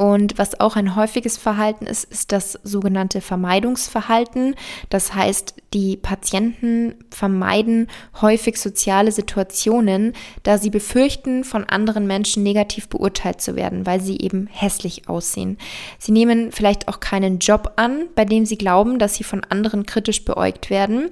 Und 0.00 0.38
was 0.38 0.58
auch 0.58 0.76
ein 0.76 0.96
häufiges 0.96 1.36
Verhalten 1.36 1.84
ist, 1.84 2.04
ist 2.04 2.32
das 2.32 2.58
sogenannte 2.64 3.20
Vermeidungsverhalten. 3.20 4.54
Das 4.88 5.14
heißt, 5.14 5.56
die 5.74 5.98
Patienten 5.98 6.94
vermeiden 7.10 7.86
häufig 8.22 8.58
soziale 8.58 9.12
Situationen, 9.12 10.14
da 10.42 10.56
sie 10.56 10.70
befürchten, 10.70 11.44
von 11.44 11.64
anderen 11.64 12.06
Menschen 12.06 12.42
negativ 12.42 12.88
beurteilt 12.88 13.42
zu 13.42 13.56
werden, 13.56 13.84
weil 13.84 14.00
sie 14.00 14.16
eben 14.16 14.46
hässlich 14.46 15.06
aussehen. 15.06 15.58
Sie 15.98 16.12
nehmen 16.12 16.50
vielleicht 16.50 16.88
auch 16.88 17.00
keinen 17.00 17.38
Job 17.38 17.74
an, 17.76 18.06
bei 18.14 18.24
dem 18.24 18.46
sie 18.46 18.56
glauben, 18.56 18.98
dass 18.98 19.16
sie 19.16 19.24
von 19.24 19.44
anderen 19.50 19.84
kritisch 19.84 20.24
beäugt 20.24 20.70
werden. 20.70 21.10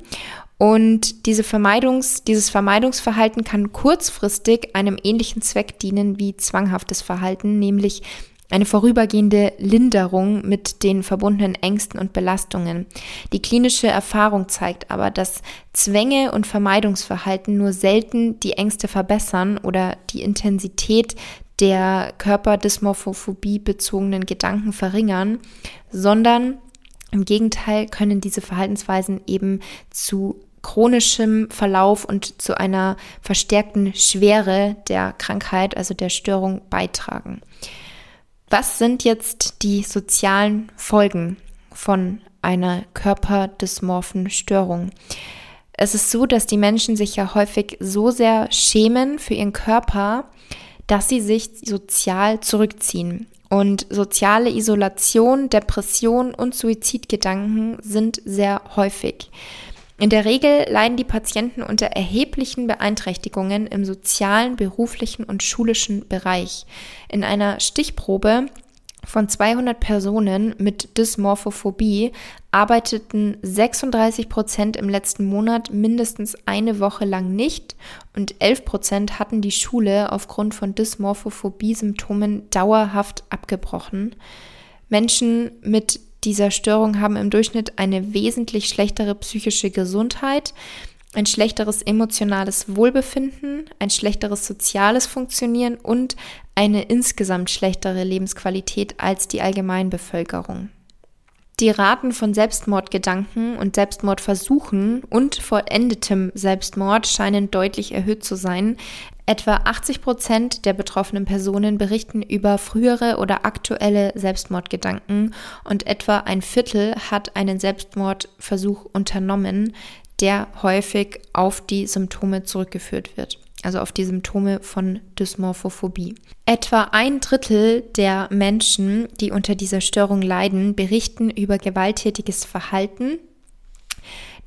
Und 0.56 1.26
diese 1.26 1.44
Vermeidungs, 1.44 2.24
dieses 2.24 2.48
Vermeidungsverhalten 2.48 3.44
kann 3.44 3.72
kurzfristig 3.72 4.74
einem 4.74 4.96
ähnlichen 5.04 5.42
Zweck 5.42 5.78
dienen 5.78 6.18
wie 6.18 6.38
zwanghaftes 6.38 7.02
Verhalten, 7.02 7.58
nämlich 7.58 8.02
eine 8.50 8.64
vorübergehende 8.64 9.52
Linderung 9.58 10.46
mit 10.46 10.82
den 10.82 11.02
verbundenen 11.02 11.54
Ängsten 11.54 12.00
und 12.00 12.12
Belastungen. 12.12 12.86
Die 13.32 13.42
klinische 13.42 13.88
Erfahrung 13.88 14.48
zeigt 14.48 14.90
aber, 14.90 15.10
dass 15.10 15.42
Zwänge 15.72 16.32
und 16.32 16.46
Vermeidungsverhalten 16.46 17.56
nur 17.56 17.72
selten 17.72 18.40
die 18.40 18.52
Ängste 18.54 18.88
verbessern 18.88 19.58
oder 19.58 19.96
die 20.10 20.22
Intensität 20.22 21.14
der 21.60 22.14
Körperdysmorphophobie 22.18 23.58
bezogenen 23.58 24.24
Gedanken 24.26 24.72
verringern, 24.72 25.38
sondern 25.90 26.58
im 27.10 27.24
Gegenteil 27.24 27.86
können 27.86 28.20
diese 28.20 28.40
Verhaltensweisen 28.40 29.20
eben 29.26 29.60
zu 29.90 30.40
chronischem 30.62 31.50
Verlauf 31.50 32.04
und 32.04 32.40
zu 32.40 32.58
einer 32.58 32.96
verstärkten 33.22 33.94
Schwere 33.94 34.76
der 34.88 35.14
Krankheit, 35.16 35.76
also 35.76 35.94
der 35.94 36.10
Störung 36.10 36.62
beitragen. 36.68 37.40
Was 38.50 38.78
sind 38.78 39.04
jetzt 39.04 39.62
die 39.62 39.82
sozialen 39.82 40.72
Folgen 40.74 41.36
von 41.70 42.22
einer 42.40 42.84
körperdysmorphen 42.94 44.30
Störung? 44.30 44.90
Es 45.74 45.94
ist 45.94 46.10
so, 46.10 46.24
dass 46.24 46.46
die 46.46 46.56
Menschen 46.56 46.96
sich 46.96 47.16
ja 47.16 47.34
häufig 47.34 47.76
so 47.78 48.10
sehr 48.10 48.50
schämen 48.50 49.18
für 49.18 49.34
ihren 49.34 49.52
Körper, 49.52 50.24
dass 50.86 51.08
sie 51.08 51.20
sich 51.20 51.50
sozial 51.62 52.40
zurückziehen. 52.40 53.26
Und 53.50 53.86
soziale 53.90 54.50
Isolation, 54.50 55.50
Depression 55.50 56.34
und 56.34 56.54
Suizidgedanken 56.54 57.78
sind 57.82 58.20
sehr 58.24 58.62
häufig. 58.76 59.30
In 60.00 60.10
der 60.10 60.24
Regel 60.24 60.64
leiden 60.70 60.96
die 60.96 61.04
Patienten 61.04 61.60
unter 61.60 61.86
erheblichen 61.86 62.68
Beeinträchtigungen 62.68 63.66
im 63.66 63.84
sozialen, 63.84 64.54
beruflichen 64.54 65.24
und 65.24 65.42
schulischen 65.42 66.06
Bereich. 66.06 66.66
In 67.08 67.24
einer 67.24 67.58
Stichprobe 67.58 68.46
von 69.04 69.28
200 69.28 69.80
Personen 69.80 70.54
mit 70.58 70.96
Dysmorphophobie 70.96 72.12
arbeiteten 72.52 73.38
36 73.42 74.28
Prozent 74.28 74.76
im 74.76 74.88
letzten 74.88 75.24
Monat 75.24 75.72
mindestens 75.72 76.36
eine 76.46 76.78
Woche 76.78 77.04
lang 77.04 77.34
nicht 77.34 77.74
und 78.14 78.36
11 78.38 78.64
Prozent 78.64 79.18
hatten 79.18 79.40
die 79.40 79.50
Schule 79.50 80.12
aufgrund 80.12 80.54
von 80.54 80.76
Dysmorphophobie-Symptomen 80.76 82.48
dauerhaft 82.50 83.24
abgebrochen. 83.30 84.14
Menschen 84.88 85.50
mit 85.62 86.00
dieser 86.24 86.50
Störung 86.50 87.00
haben 87.00 87.16
im 87.16 87.30
Durchschnitt 87.30 87.78
eine 87.78 88.12
wesentlich 88.12 88.68
schlechtere 88.68 89.14
psychische 89.14 89.70
Gesundheit, 89.70 90.52
ein 91.14 91.26
schlechteres 91.26 91.82
emotionales 91.82 92.76
Wohlbefinden, 92.76 93.64
ein 93.78 93.90
schlechteres 93.90 94.46
soziales 94.46 95.06
Funktionieren 95.06 95.76
und 95.76 96.16
eine 96.54 96.82
insgesamt 96.82 97.50
schlechtere 97.50 98.04
Lebensqualität 98.04 98.94
als 98.98 99.28
die 99.28 99.40
Allgemeinbevölkerung. 99.40 100.70
Die 101.60 101.70
Raten 101.70 102.12
von 102.12 102.34
Selbstmordgedanken 102.34 103.56
und 103.56 103.74
Selbstmordversuchen 103.74 105.02
und 105.04 105.36
vollendetem 105.36 106.30
Selbstmord 106.34 107.08
scheinen 107.08 107.50
deutlich 107.50 107.92
erhöht 107.92 108.22
zu 108.22 108.36
sein. 108.36 108.76
Etwa 109.28 109.60
80 109.64 110.00
Prozent 110.00 110.64
der 110.64 110.72
betroffenen 110.72 111.26
Personen 111.26 111.76
berichten 111.76 112.22
über 112.22 112.56
frühere 112.56 113.18
oder 113.18 113.44
aktuelle 113.44 114.10
Selbstmordgedanken 114.14 115.34
und 115.64 115.86
etwa 115.86 116.20
ein 116.20 116.40
Viertel 116.40 116.94
hat 117.10 117.36
einen 117.36 117.60
Selbstmordversuch 117.60 118.86
unternommen, 118.90 119.74
der 120.22 120.48
häufig 120.62 121.20
auf 121.34 121.60
die 121.60 121.86
Symptome 121.86 122.44
zurückgeführt 122.44 123.18
wird 123.18 123.38
also 123.64 123.80
auf 123.80 123.90
die 123.90 124.04
Symptome 124.04 124.60
von 124.62 125.00
Dysmorphophobie. 125.18 126.14
Etwa 126.46 126.90
ein 126.92 127.18
Drittel 127.18 127.82
der 127.96 128.28
Menschen, 128.30 129.08
die 129.20 129.32
unter 129.32 129.56
dieser 129.56 129.80
Störung 129.80 130.22
leiden, 130.22 130.76
berichten 130.76 131.28
über 131.28 131.58
gewalttätiges 131.58 132.44
Verhalten, 132.44 133.18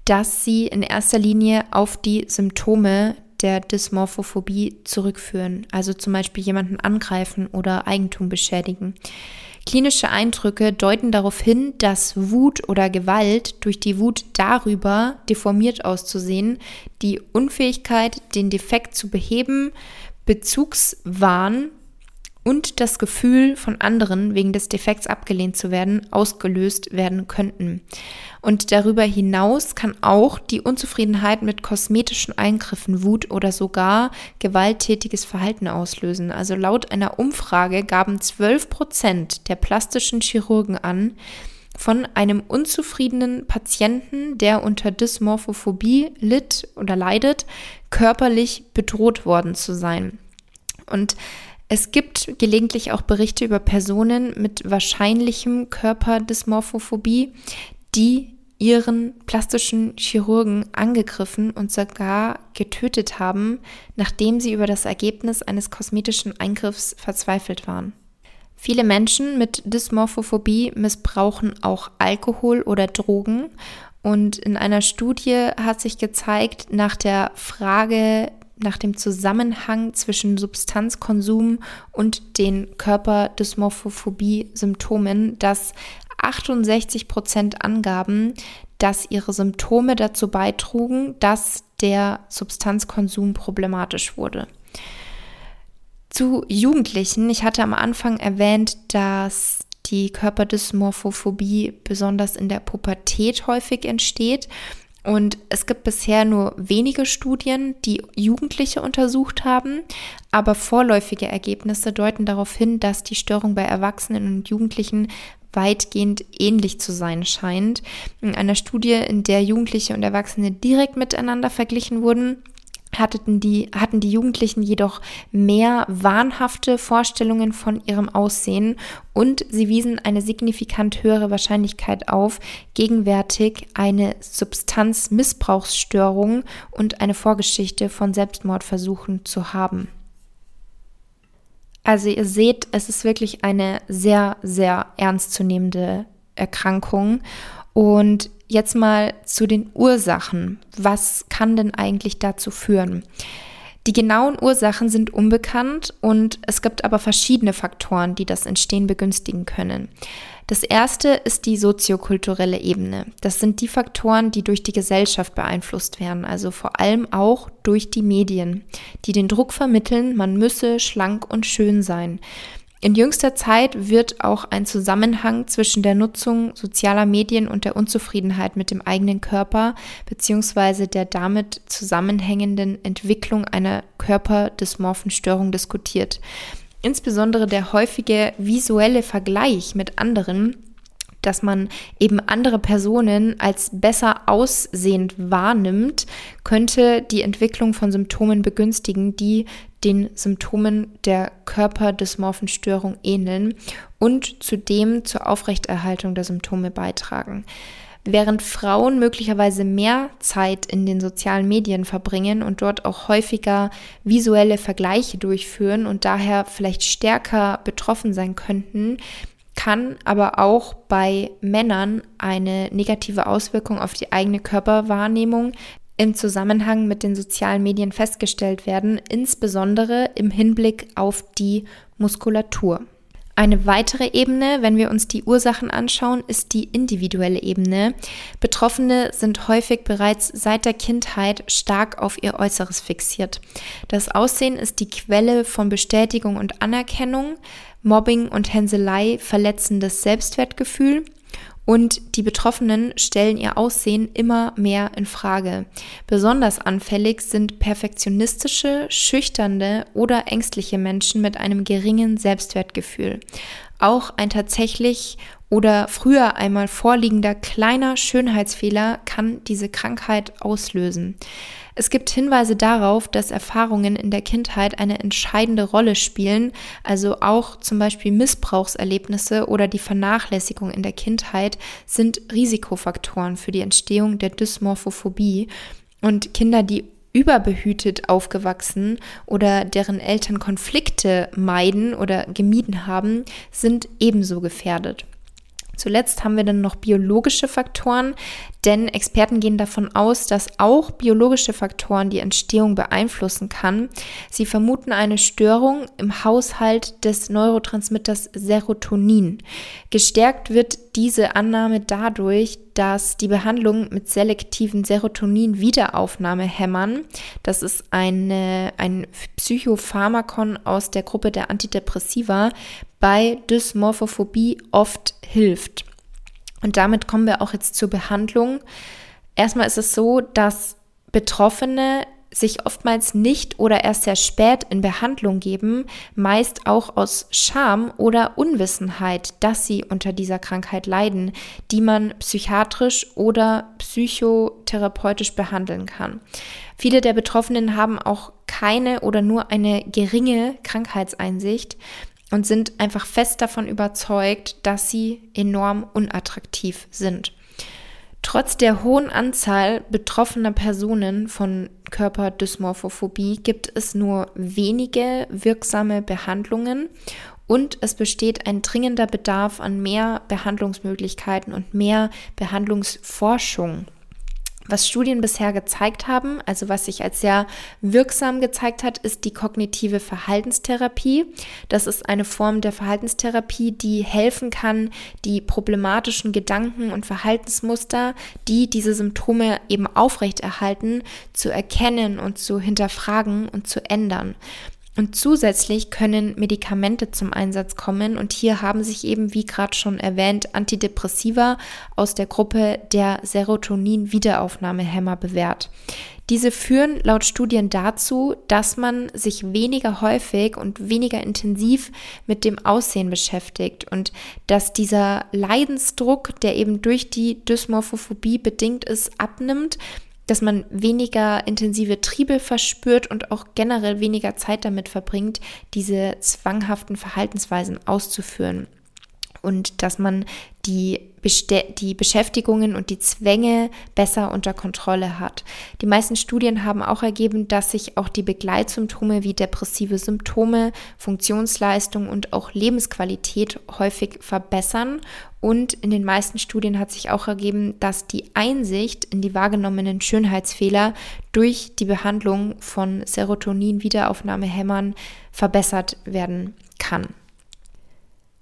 das 0.06 0.46
sie 0.46 0.68
in 0.68 0.82
erster 0.82 1.20
Linie 1.20 1.66
auf 1.72 1.98
die 1.98 2.24
Symptome 2.30 3.18
der 3.42 3.60
Dysmorphophobie 3.60 4.78
zurückführen, 4.84 5.68
also 5.72 5.94
zum 5.94 6.14
Beispiel 6.14 6.44
jemanden 6.44 6.80
angreifen 6.80 7.48
oder 7.48 7.88
Eigentum 7.88 8.30
beschädigen. 8.30 8.96
Klinische 9.66 10.10
Eindrücke 10.10 10.74
deuten 10.74 11.12
darauf 11.12 11.40
hin, 11.40 11.74
dass 11.78 12.14
Wut 12.16 12.68
oder 12.68 12.90
Gewalt 12.90 13.64
durch 13.64 13.80
die 13.80 14.00
Wut 14.00 14.26
darüber 14.34 15.18
deformiert 15.30 15.86
auszusehen, 15.86 16.58
die 17.02 17.22
Unfähigkeit, 17.32 18.22
den 18.34 18.50
Defekt 18.50 18.96
zu 18.96 19.10
beheben, 19.10 19.72
Bezugswahn 20.26 21.70
und 22.44 22.80
das 22.80 22.98
Gefühl 22.98 23.56
von 23.56 23.80
anderen 23.80 24.34
wegen 24.34 24.52
des 24.52 24.68
Defekts 24.68 25.06
abgelehnt 25.06 25.56
zu 25.56 25.70
werden 25.70 26.08
ausgelöst 26.12 26.92
werden 26.92 27.28
könnten. 27.28 27.82
Und 28.42 28.72
darüber 28.72 29.04
hinaus 29.04 29.76
kann 29.76 29.96
auch 30.02 30.40
die 30.40 30.62
Unzufriedenheit 30.62 31.44
mit 31.44 31.62
kosmetischen 31.62 32.38
Eingriffen 32.38 33.04
Wut 33.04 33.30
oder 33.30 33.52
sogar 33.52 34.10
gewalttätiges 34.40 35.24
Verhalten 35.24 35.68
auslösen. 35.68 36.32
Also 36.32 36.56
laut 36.56 36.92
einer 36.92 37.20
Umfrage 37.20 37.84
gaben 37.84 38.20
12 38.20 38.70
Prozent 38.70 39.48
der 39.48 39.56
plastischen 39.56 40.22
Chirurgen 40.22 40.78
an, 40.78 41.14
von 41.78 42.08
einem 42.16 42.44
unzufriedenen 42.48 43.48
Patienten, 43.48 44.38
der 44.38 44.64
unter 44.64 44.92
Dysmorphophobie 44.92 46.12
litt 46.20 46.68
oder 46.76 46.96
leidet, 46.96 47.46
körperlich 47.90 48.66
bedroht 48.74 49.26
worden 49.26 49.56
zu 49.56 49.74
sein. 49.74 50.20
Und 50.86 51.16
es 51.74 51.92
gibt 51.92 52.38
gelegentlich 52.38 52.92
auch 52.92 53.02
Berichte 53.02 53.46
über 53.46 53.60
Personen 53.60 54.34
mit 54.36 54.70
wahrscheinlichem 54.70 55.70
Körperdysmorphophobie, 55.70 57.32
die 57.96 58.36
ihren 58.58 59.14
plastischen 59.26 59.94
Chirurgen 59.96 60.66
angegriffen 60.74 61.52
und 61.52 61.72
sogar 61.72 62.40
getötet 62.56 63.20
haben, 63.20 63.60
nachdem 63.96 64.42
sie 64.42 64.52
über 64.52 64.68
das 64.68 64.84
Ergebnis 64.84 65.44
eines 65.44 65.70
kosmetischen 65.70 66.38
Eingriffs 66.42 66.94
verzweifelt 67.00 67.68
waren. 67.68 67.94
Viele 68.58 68.84
Menschen 68.84 69.38
mit 69.38 69.64
Dysmorphophobie 69.64 70.74
missbrauchen 70.76 71.54
auch 71.64 71.90
Alkohol 72.00 72.64
oder 72.64 72.88
Drogen 72.88 73.50
und 74.04 74.38
in 74.38 74.58
einer 74.58 74.82
Studie 74.82 75.52
hat 75.56 75.80
sich 75.80 75.98
gezeigt, 75.98 76.68
nach 76.74 76.98
der 76.98 77.32
Frage 77.36 78.30
nach 78.64 78.78
dem 78.78 78.98
Zusammenhang 78.98 79.94
zwischen 79.94 80.38
Substanzkonsum 80.38 81.60
und 81.92 82.38
den 82.38 82.78
Körperdysmorphophobie-Symptomen, 82.78 85.40
dass 85.40 85.74
68 86.18 87.08
Prozent 87.08 87.64
angaben, 87.64 88.34
dass 88.78 89.08
ihre 89.10 89.32
Symptome 89.34 89.96
dazu 89.96 90.28
beitrugen, 90.30 91.16
dass 91.20 91.64
der 91.82 92.20
Substanzkonsum 92.30 93.34
problematisch 93.34 94.18
wurde. 94.18 94.48
Zu 96.10 96.46
Jugendlichen, 96.48 97.30
ich 97.30 97.44
hatte 97.44 97.64
am 97.64 97.74
Anfang 97.74 98.18
erwähnt, 98.18 98.78
dass 98.94 99.66
die 99.86 100.12
Körperdysmorphophobie 100.12 101.74
besonders 101.84 102.36
in 102.36 102.50
der 102.50 102.60
Pubertät 102.60 103.48
häufig 103.48 103.86
entsteht. 103.86 104.48
Und 105.04 105.40
es 105.50 105.66
gibt 105.66 105.84
bisher 105.84 106.26
nur 106.26 106.54
wenige 106.58 107.06
Studien, 107.06 107.76
die 107.86 108.04
Jugendliche 108.16 108.82
untersucht 108.82 109.44
haben, 109.44 109.82
aber 110.30 110.54
vorläufige 110.54 111.28
Ergebnisse 111.28 111.92
deuten 111.92 112.26
darauf 112.26 112.56
hin, 112.56 112.80
dass 112.80 113.04
die 113.04 113.16
Störung 113.16 113.56
bei 113.56 113.64
Erwachsenen 113.64 114.28
und 114.28 114.50
Jugendlichen 114.50 115.08
weitgehend 115.54 116.24
ähnlich 116.40 116.80
zu 116.80 116.92
sein 116.92 117.26
scheint. 117.26 117.82
In 118.22 118.36
einer 118.36 118.56
Studie, 118.56 118.94
in 118.94 119.24
der 119.24 119.44
Jugendliche 119.44 119.94
und 119.94 120.04
Erwachsene 120.04 120.52
direkt 120.52 120.96
miteinander 120.96 121.50
verglichen 121.50 122.04
wurden, 122.04 122.44
hatten 122.98 123.40
die, 123.40 123.70
hatten 123.76 124.00
die 124.00 124.12
Jugendlichen 124.12 124.64
jedoch 124.64 125.02
mehr 125.32 125.86
wahnhafte 125.88 126.78
Vorstellungen 126.78 127.52
von 127.54 127.82
ihrem 127.86 128.10
Aussehen 128.10 128.76
und 129.14 129.46
sie 129.50 129.68
wiesen 129.68 129.98
eine 130.00 130.22
signifikant 130.22 131.04
höhere 131.04 131.30
Wahrscheinlichkeit 131.32 132.10
auf, 132.10 132.40
gegenwärtig 132.74 133.68
eine 133.74 134.16
Substanzmissbrauchsstörung 134.20 136.44
und 136.72 137.00
eine 137.02 137.14
Vorgeschichte 137.14 137.90
von 137.90 138.14
Selbstmordversuchen 138.14 139.26
zu 139.26 139.54
haben. 139.54 139.90
Also 141.84 142.10
ihr 142.10 142.26
seht, 142.26 142.68
es 142.72 142.90
ist 142.90 143.04
wirklich 143.04 143.44
eine 143.44 143.82
sehr, 143.88 144.38
sehr 144.44 144.88
ernstzunehmende 144.98 146.06
Erkrankung 146.36 147.22
und 147.74 148.30
Jetzt 148.52 148.76
mal 148.76 149.14
zu 149.24 149.48
den 149.48 149.70
Ursachen. 149.74 150.60
Was 150.76 151.24
kann 151.30 151.56
denn 151.56 151.74
eigentlich 151.74 152.20
dazu 152.20 152.52
führen? 152.52 153.06
Die 153.88 153.94
genauen 153.94 154.38
Ursachen 154.42 154.90
sind 154.90 155.14
unbekannt 155.14 155.94
und 156.02 156.38
es 156.46 156.62
gibt 156.62 156.84
aber 156.84 157.00
verschiedene 157.00 157.54
Faktoren, 157.54 158.14
die 158.14 158.26
das 158.26 158.46
Entstehen 158.46 158.88
begünstigen 158.88 159.46
können. 159.46 159.88
Das 160.48 160.64
erste 160.64 161.12
ist 161.24 161.46
die 161.46 161.56
soziokulturelle 161.56 162.60
Ebene. 162.60 163.06
Das 163.22 163.40
sind 163.40 163.62
die 163.62 163.70
Faktoren, 163.70 164.32
die 164.32 164.44
durch 164.44 164.64
die 164.64 164.74
Gesellschaft 164.74 165.34
beeinflusst 165.34 166.02
werden, 166.02 166.26
also 166.26 166.52
vor 166.52 166.78
allem 166.78 167.08
auch 167.14 167.50
durch 167.64 167.90
die 167.90 168.02
Medien, 168.02 168.66
die 169.06 169.14
den 169.14 169.30
Druck 169.30 169.54
vermitteln, 169.54 170.18
man 170.18 170.36
müsse 170.36 170.82
schlank 170.82 171.32
und 171.32 171.46
schön 171.46 171.84
sein. 171.84 172.20
In 172.84 172.96
jüngster 172.96 173.36
Zeit 173.36 173.90
wird 173.90 174.24
auch 174.24 174.46
ein 174.46 174.66
Zusammenhang 174.66 175.46
zwischen 175.46 175.84
der 175.84 175.94
Nutzung 175.94 176.56
sozialer 176.56 177.06
Medien 177.06 177.48
und 177.48 177.64
der 177.64 177.76
Unzufriedenheit 177.76 178.58
mit 178.58 178.72
dem 178.72 178.82
eigenen 178.82 179.22
Körper 179.22 179.76
bzw. 180.08 180.88
der 180.88 181.06
damit 181.06 181.62
zusammenhängenden 181.68 182.84
Entwicklung 182.84 183.46
einer 183.46 183.84
Körperdysmorphenstörung 184.00 185.52
diskutiert. 185.52 186.22
Insbesondere 186.82 187.46
der 187.46 187.72
häufige 187.72 188.34
visuelle 188.40 189.04
Vergleich 189.04 189.76
mit 189.76 190.00
anderen 190.00 190.58
dass 191.22 191.44
man 191.44 191.70
eben 192.00 192.20
andere 192.20 192.60
Personen 192.60 193.40
als 193.40 193.70
besser 193.72 194.22
aussehend 194.26 195.14
wahrnimmt, 195.18 196.08
könnte 196.44 197.04
die 197.04 197.22
Entwicklung 197.22 197.74
von 197.74 197.92
Symptomen 197.92 198.42
begünstigen, 198.42 199.16
die 199.16 199.46
den 199.84 200.10
Symptomen 200.16 200.98
der 201.06 201.32
Körperdysmorphenstörung 201.46 202.98
ähneln 203.04 203.56
und 204.00 204.44
zudem 204.44 205.06
zur 205.06 205.28
Aufrechterhaltung 205.28 206.16
der 206.16 206.24
Symptome 206.24 206.72
beitragen. 206.72 207.46
Während 208.04 208.42
Frauen 208.42 208.98
möglicherweise 208.98 209.64
mehr 209.64 210.10
Zeit 210.18 210.66
in 210.66 210.88
den 210.88 211.00
sozialen 211.00 211.48
Medien 211.48 211.86
verbringen 211.86 212.42
und 212.42 212.64
dort 212.64 212.84
auch 212.84 213.08
häufiger 213.08 213.70
visuelle 214.04 214.58
Vergleiche 214.58 215.20
durchführen 215.20 215.86
und 215.86 216.04
daher 216.04 216.46
vielleicht 216.46 216.82
stärker 216.82 217.60
betroffen 217.64 218.14
sein 218.14 218.36
könnten, 218.36 218.98
kann 219.56 219.98
aber 220.04 220.40
auch 220.40 220.74
bei 220.74 221.30
Männern 221.42 222.02
eine 222.18 222.70
negative 222.72 223.28
Auswirkung 223.28 223.78
auf 223.78 223.94
die 223.94 224.12
eigene 224.12 224.40
Körperwahrnehmung 224.40 225.52
im 225.98 226.16
Zusammenhang 226.16 226.88
mit 226.88 227.04
den 227.04 227.16
sozialen 227.16 227.64
Medien 227.64 227.92
festgestellt 227.92 228.66
werden, 228.66 229.00
insbesondere 229.10 230.10
im 230.16 230.32
Hinblick 230.32 230.88
auf 230.96 231.24
die 231.38 231.66
Muskulatur. 231.98 232.82
Eine 233.36 233.66
weitere 233.66 234.12
Ebene, 234.14 234.60
wenn 234.62 234.78
wir 234.78 234.92
uns 234.92 235.08
die 235.08 235.24
Ursachen 235.24 235.72
anschauen, 235.72 236.24
ist 236.28 236.54
die 236.54 236.66
individuelle 236.66 237.42
Ebene. 237.42 237.94
Betroffene 238.40 239.12
sind 239.14 239.48
häufig 239.48 239.84
bereits 239.84 240.28
seit 240.28 240.66
der 240.66 240.74
Kindheit 240.74 241.44
stark 241.48 242.02
auf 242.02 242.22
ihr 242.22 242.40
Äußeres 242.40 242.82
fixiert. 242.82 243.42
Das 243.88 244.10
Aussehen 244.10 244.58
ist 244.58 244.80
die 244.80 244.90
Quelle 244.90 245.46
von 245.46 245.70
Bestätigung 245.70 246.36
und 246.36 246.62
Anerkennung. 246.62 247.38
Mobbing 247.84 248.28
und 248.28 248.54
Hänselei 248.54 249.18
verletzen 249.20 249.80
das 249.80 250.04
Selbstwertgefühl 250.04 251.06
und 251.66 252.16
die 252.16 252.24
Betroffenen 252.24 252.94
stellen 252.98 253.38
ihr 253.38 253.58
Aussehen 253.58 254.10
immer 254.14 254.54
mehr 254.58 254.92
in 254.96 255.06
Frage. 255.06 255.66
Besonders 256.08 256.60
anfällig 256.60 257.22
sind 257.22 257.60
perfektionistische, 257.60 258.88
schüchternde 258.90 259.86
oder 259.94 260.24
ängstliche 260.28 260.78
Menschen 260.78 261.22
mit 261.22 261.38
einem 261.38 261.64
geringen 261.64 262.18
Selbstwertgefühl. 262.18 263.20
Auch 263.82 264.14
ein 264.16 264.30
tatsächlich 264.30 265.18
oder 265.50 265.88
früher 265.88 266.38
einmal 266.38 266.68
vorliegender 266.68 267.34
kleiner 267.34 267.98
Schönheitsfehler 267.98 269.00
kann 269.06 269.44
diese 269.44 269.70
Krankheit 269.70 270.40
auslösen. 270.40 271.16
Es 271.74 271.90
gibt 271.90 272.12
Hinweise 272.12 272.56
darauf, 272.56 273.08
dass 273.08 273.32
Erfahrungen 273.32 273.96
in 273.96 274.12
der 274.12 274.22
Kindheit 274.22 274.80
eine 274.80 275.00
entscheidende 275.00 275.64
Rolle 275.64 275.96
spielen, 275.96 276.52
also 276.84 277.22
auch 277.22 277.56
zum 277.58 277.80
Beispiel 277.80 278.12
Missbrauchserlebnisse 278.12 279.48
oder 279.48 279.68
die 279.68 279.80
Vernachlässigung 279.80 280.70
in 280.70 280.84
der 280.84 280.94
Kindheit 280.94 281.58
sind 281.88 282.22
Risikofaktoren 282.32 283.36
für 283.36 283.52
die 283.52 283.62
Entstehung 283.62 284.20
der 284.20 284.30
Dysmorphophobie. 284.30 285.48
Und 286.02 286.36
Kinder, 286.36 286.62
die 286.62 286.86
überbehütet 287.14 288.10
aufgewachsen 288.10 289.00
oder 289.26 289.66
deren 289.66 290.00
Eltern 290.00 290.40
Konflikte 290.40 291.30
meiden 291.36 291.94
oder 291.94 292.26
gemieden 292.26 292.88
haben, 292.88 293.26
sind 293.52 293.88
ebenso 294.00 294.42
gefährdet. 294.42 295.06
Zuletzt 295.82 296.24
haben 296.24 296.38
wir 296.38 296.44
dann 296.44 296.62
noch 296.62 296.76
biologische 296.76 297.48
Faktoren, 297.48 298.14
denn 298.66 298.88
Experten 298.88 299.40
gehen 299.40 299.58
davon 299.58 299.96
aus, 299.96 300.28
dass 300.28 300.60
auch 300.60 300.92
biologische 300.92 301.54
Faktoren 301.54 302.12
die 302.12 302.20
Entstehung 302.20 302.76
beeinflussen 302.76 303.50
kann. 303.50 303.90
Sie 304.30 304.46
vermuten 304.46 304.92
eine 304.92 305.18
Störung 305.18 305.88
im 305.98 306.24
Haushalt 306.24 307.04
des 307.04 307.32
Neurotransmitters 307.32 308.30
Serotonin. 308.32 309.40
Gestärkt 309.90 310.52
wird 310.52 310.96
diese 310.96 311.36
Annahme 311.36 311.80
dadurch, 311.80 312.60
dass 312.76 313.18
die 313.18 313.30
Behandlung 313.30 313.88
mit 313.90 314.08
selektiven 314.08 314.84
Serotonin-Wiederaufnahmehämmern, 314.84 317.06
das 317.42 317.64
ist 317.64 317.86
eine, 317.90 318.72
ein 318.78 319.08
Psychopharmakon 319.36 320.60
aus 320.64 320.92
der 320.92 321.02
Gruppe 321.02 321.32
der 321.32 321.50
Antidepressiva, 321.50 322.52
bei 323.02 323.40
Dysmorphophobie 323.50 324.60
oft 324.72 325.16
hilft. 325.26 325.84
Und 326.62 326.78
damit 326.78 327.08
kommen 327.08 327.26
wir 327.26 327.42
auch 327.42 327.52
jetzt 327.52 327.76
zur 327.76 327.90
Behandlung. 327.90 328.62
Erstmal 329.36 329.68
ist 329.68 329.78
es 329.78 329.94
so, 329.94 330.22
dass 330.22 330.78
Betroffene 331.12 332.06
sich 332.34 332.66
oftmals 332.66 333.14
nicht 333.14 333.60
oder 333.60 333.84
erst 333.84 334.04
sehr 334.04 334.16
spät 334.16 334.66
in 334.70 334.80
Behandlung 334.80 335.42
geben, 335.42 335.86
meist 336.16 336.66
auch 336.66 336.96
aus 336.96 337.28
Scham 337.32 337.92
oder 337.98 338.38
Unwissenheit, 338.38 339.34
dass 339.42 339.68
sie 339.68 339.84
unter 339.84 340.14
dieser 340.14 340.40
Krankheit 340.40 340.88
leiden, 340.88 341.34
die 341.72 341.82
man 341.82 342.14
psychiatrisch 342.20 343.08
oder 343.16 343.74
psychotherapeutisch 343.80 345.36
behandeln 345.36 345.86
kann. 345.86 346.22
Viele 346.78 347.02
der 347.02 347.14
Betroffenen 347.14 347.76
haben 347.76 348.00
auch 348.00 348.32
keine 348.48 349.02
oder 349.02 349.22
nur 349.22 349.52
eine 349.52 349.84
geringe 349.84 350.58
Krankheitseinsicht 350.64 351.78
und 352.32 352.48
sind 352.48 352.80
einfach 352.80 353.06
fest 353.06 353.42
davon 353.42 353.68
überzeugt, 353.68 354.58
dass 354.64 354.90
sie 354.90 355.22
enorm 355.34 355.86
unattraktiv 355.94 356.88
sind. 356.90 357.34
Trotz 358.22 358.56
der 358.56 358.84
hohen 358.84 359.10
Anzahl 359.10 359.82
betroffener 359.90 360.52
Personen 360.52 361.28
von 361.28 361.70
Körperdysmorphophobie 361.90 363.38
gibt 363.38 363.72
es 363.76 363.96
nur 363.96 364.32
wenige 364.36 365.28
wirksame 365.30 366.02
Behandlungen 366.02 366.90
und 367.48 367.80
es 367.82 367.96
besteht 367.96 368.48
ein 368.48 368.62
dringender 368.62 369.08
Bedarf 369.08 369.60
an 369.60 369.82
mehr 369.82 370.22
Behandlungsmöglichkeiten 370.28 371.54
und 371.54 371.74
mehr 371.74 372.10
Behandlungsforschung. 372.36 373.88
Was 374.68 374.88
Studien 374.88 375.22
bisher 375.22 375.54
gezeigt 375.54 376.08
haben, 376.08 376.40
also 376.46 376.70
was 376.70 376.86
sich 376.86 377.04
als 377.04 377.22
sehr 377.22 377.48
wirksam 377.82 378.42
gezeigt 378.42 378.84
hat, 378.84 379.00
ist 379.00 379.26
die 379.26 379.34
kognitive 379.34 380.00
Verhaltenstherapie. 380.00 381.26
Das 381.68 381.88
ist 381.88 382.08
eine 382.08 382.26
Form 382.26 382.62
der 382.62 382.72
Verhaltenstherapie, 382.72 383.72
die 383.72 384.04
helfen 384.04 384.50
kann, 384.50 384.92
die 385.26 385.42
problematischen 385.42 386.32
Gedanken 386.32 386.92
und 386.92 387.06
Verhaltensmuster, 387.06 388.14
die 388.48 388.70
diese 388.70 388.94
Symptome 388.94 389.60
eben 389.68 389.88
aufrechterhalten, 389.88 391.04
zu 391.34 391.50
erkennen 391.50 392.20
und 392.20 392.38
zu 392.38 392.60
hinterfragen 392.60 393.50
und 393.50 393.68
zu 393.68 393.84
ändern. 393.90 394.36
Und 394.98 395.16
zusätzlich 395.16 395.90
können 395.90 396.36
Medikamente 396.38 397.12
zum 397.12 397.32
Einsatz 397.32 397.78
kommen 397.78 398.18
und 398.18 398.34
hier 398.34 398.62
haben 398.62 398.84
sich 398.84 399.06
eben, 399.06 399.34
wie 399.34 399.46
gerade 399.46 399.74
schon 399.74 400.00
erwähnt, 400.00 400.54
Antidepressiva 400.54 401.58
aus 401.96 402.14
der 402.14 402.26
Gruppe 402.26 402.80
der 402.92 403.22
Serotonin-Wiederaufnahmehämmer 403.24 405.16
bewährt. 405.16 405.70
Diese 406.30 406.52
führen 406.52 407.00
laut 407.04 407.26
Studien 407.26 407.70
dazu, 407.70 408.36
dass 408.48 408.76
man 408.78 409.10
sich 409.14 409.54
weniger 409.54 410.02
häufig 410.02 410.58
und 410.58 410.90
weniger 410.90 411.22
intensiv 411.22 411.92
mit 412.28 412.44
dem 412.44 412.60
Aussehen 412.66 413.10
beschäftigt 413.10 413.92
und 413.92 414.12
dass 414.48 414.74
dieser 414.74 415.26
Leidensdruck, 415.32 416.40
der 416.42 416.56
eben 416.58 416.82
durch 416.82 417.10
die 417.10 417.44
Dysmorphophobie 417.46 418.38
bedingt 418.38 418.86
ist, 418.86 419.20
abnimmt 419.20 419.78
dass 420.32 420.42
man 420.42 420.64
weniger 420.70 421.46
intensive 421.46 422.00
Triebe 422.00 422.40
verspürt 422.40 423.08
und 423.08 423.32
auch 423.32 423.48
generell 423.54 424.00
weniger 424.00 424.38
Zeit 424.38 424.64
damit 424.64 424.88
verbringt, 424.88 425.42
diese 425.74 426.16
zwanghaften 426.22 426.96
Verhaltensweisen 426.96 427.86
auszuführen. 427.86 428.68
Und 429.42 429.82
dass 429.82 429.98
man 429.98 430.26
die, 430.66 431.00
die 431.80 431.94
Beschäftigungen 431.96 432.76
und 432.76 432.90
die 432.92 433.00
Zwänge 433.00 433.72
besser 433.96 434.32
unter 434.32 434.54
Kontrolle 434.54 435.20
hat. 435.20 435.44
Die 435.82 435.88
meisten 435.88 436.16
Studien 436.16 436.64
haben 436.64 436.84
auch 436.84 437.02
ergeben, 437.02 437.48
dass 437.48 437.72
sich 437.72 437.98
auch 437.98 438.10
die 438.10 438.22
Begleitsymptome 438.22 439.24
wie 439.24 439.34
depressive 439.34 439.98
Symptome, 439.98 440.72
Funktionsleistung 440.98 442.08
und 442.08 442.34
auch 442.34 442.54
Lebensqualität 442.54 443.60
häufig 443.80 444.20
verbessern 444.22 445.02
und 445.42 445.74
in 445.74 445.90
den 445.90 446.06
meisten 446.06 446.38
Studien 446.38 446.78
hat 446.78 446.92
sich 446.92 447.10
auch 447.10 447.28
ergeben, 447.28 447.74
dass 447.80 448.06
die 448.06 448.26
Einsicht 448.36 449.06
in 449.06 449.22
die 449.22 449.34
wahrgenommenen 449.34 450.00
Schönheitsfehler 450.00 450.94
durch 451.32 451.76
die 451.76 451.86
Behandlung 451.86 452.56
von 452.60 453.02
Serotonin-Wiederaufnahmehämmern 453.06 454.94
verbessert 455.32 455.98
werden 456.06 456.54
kann. 456.78 457.08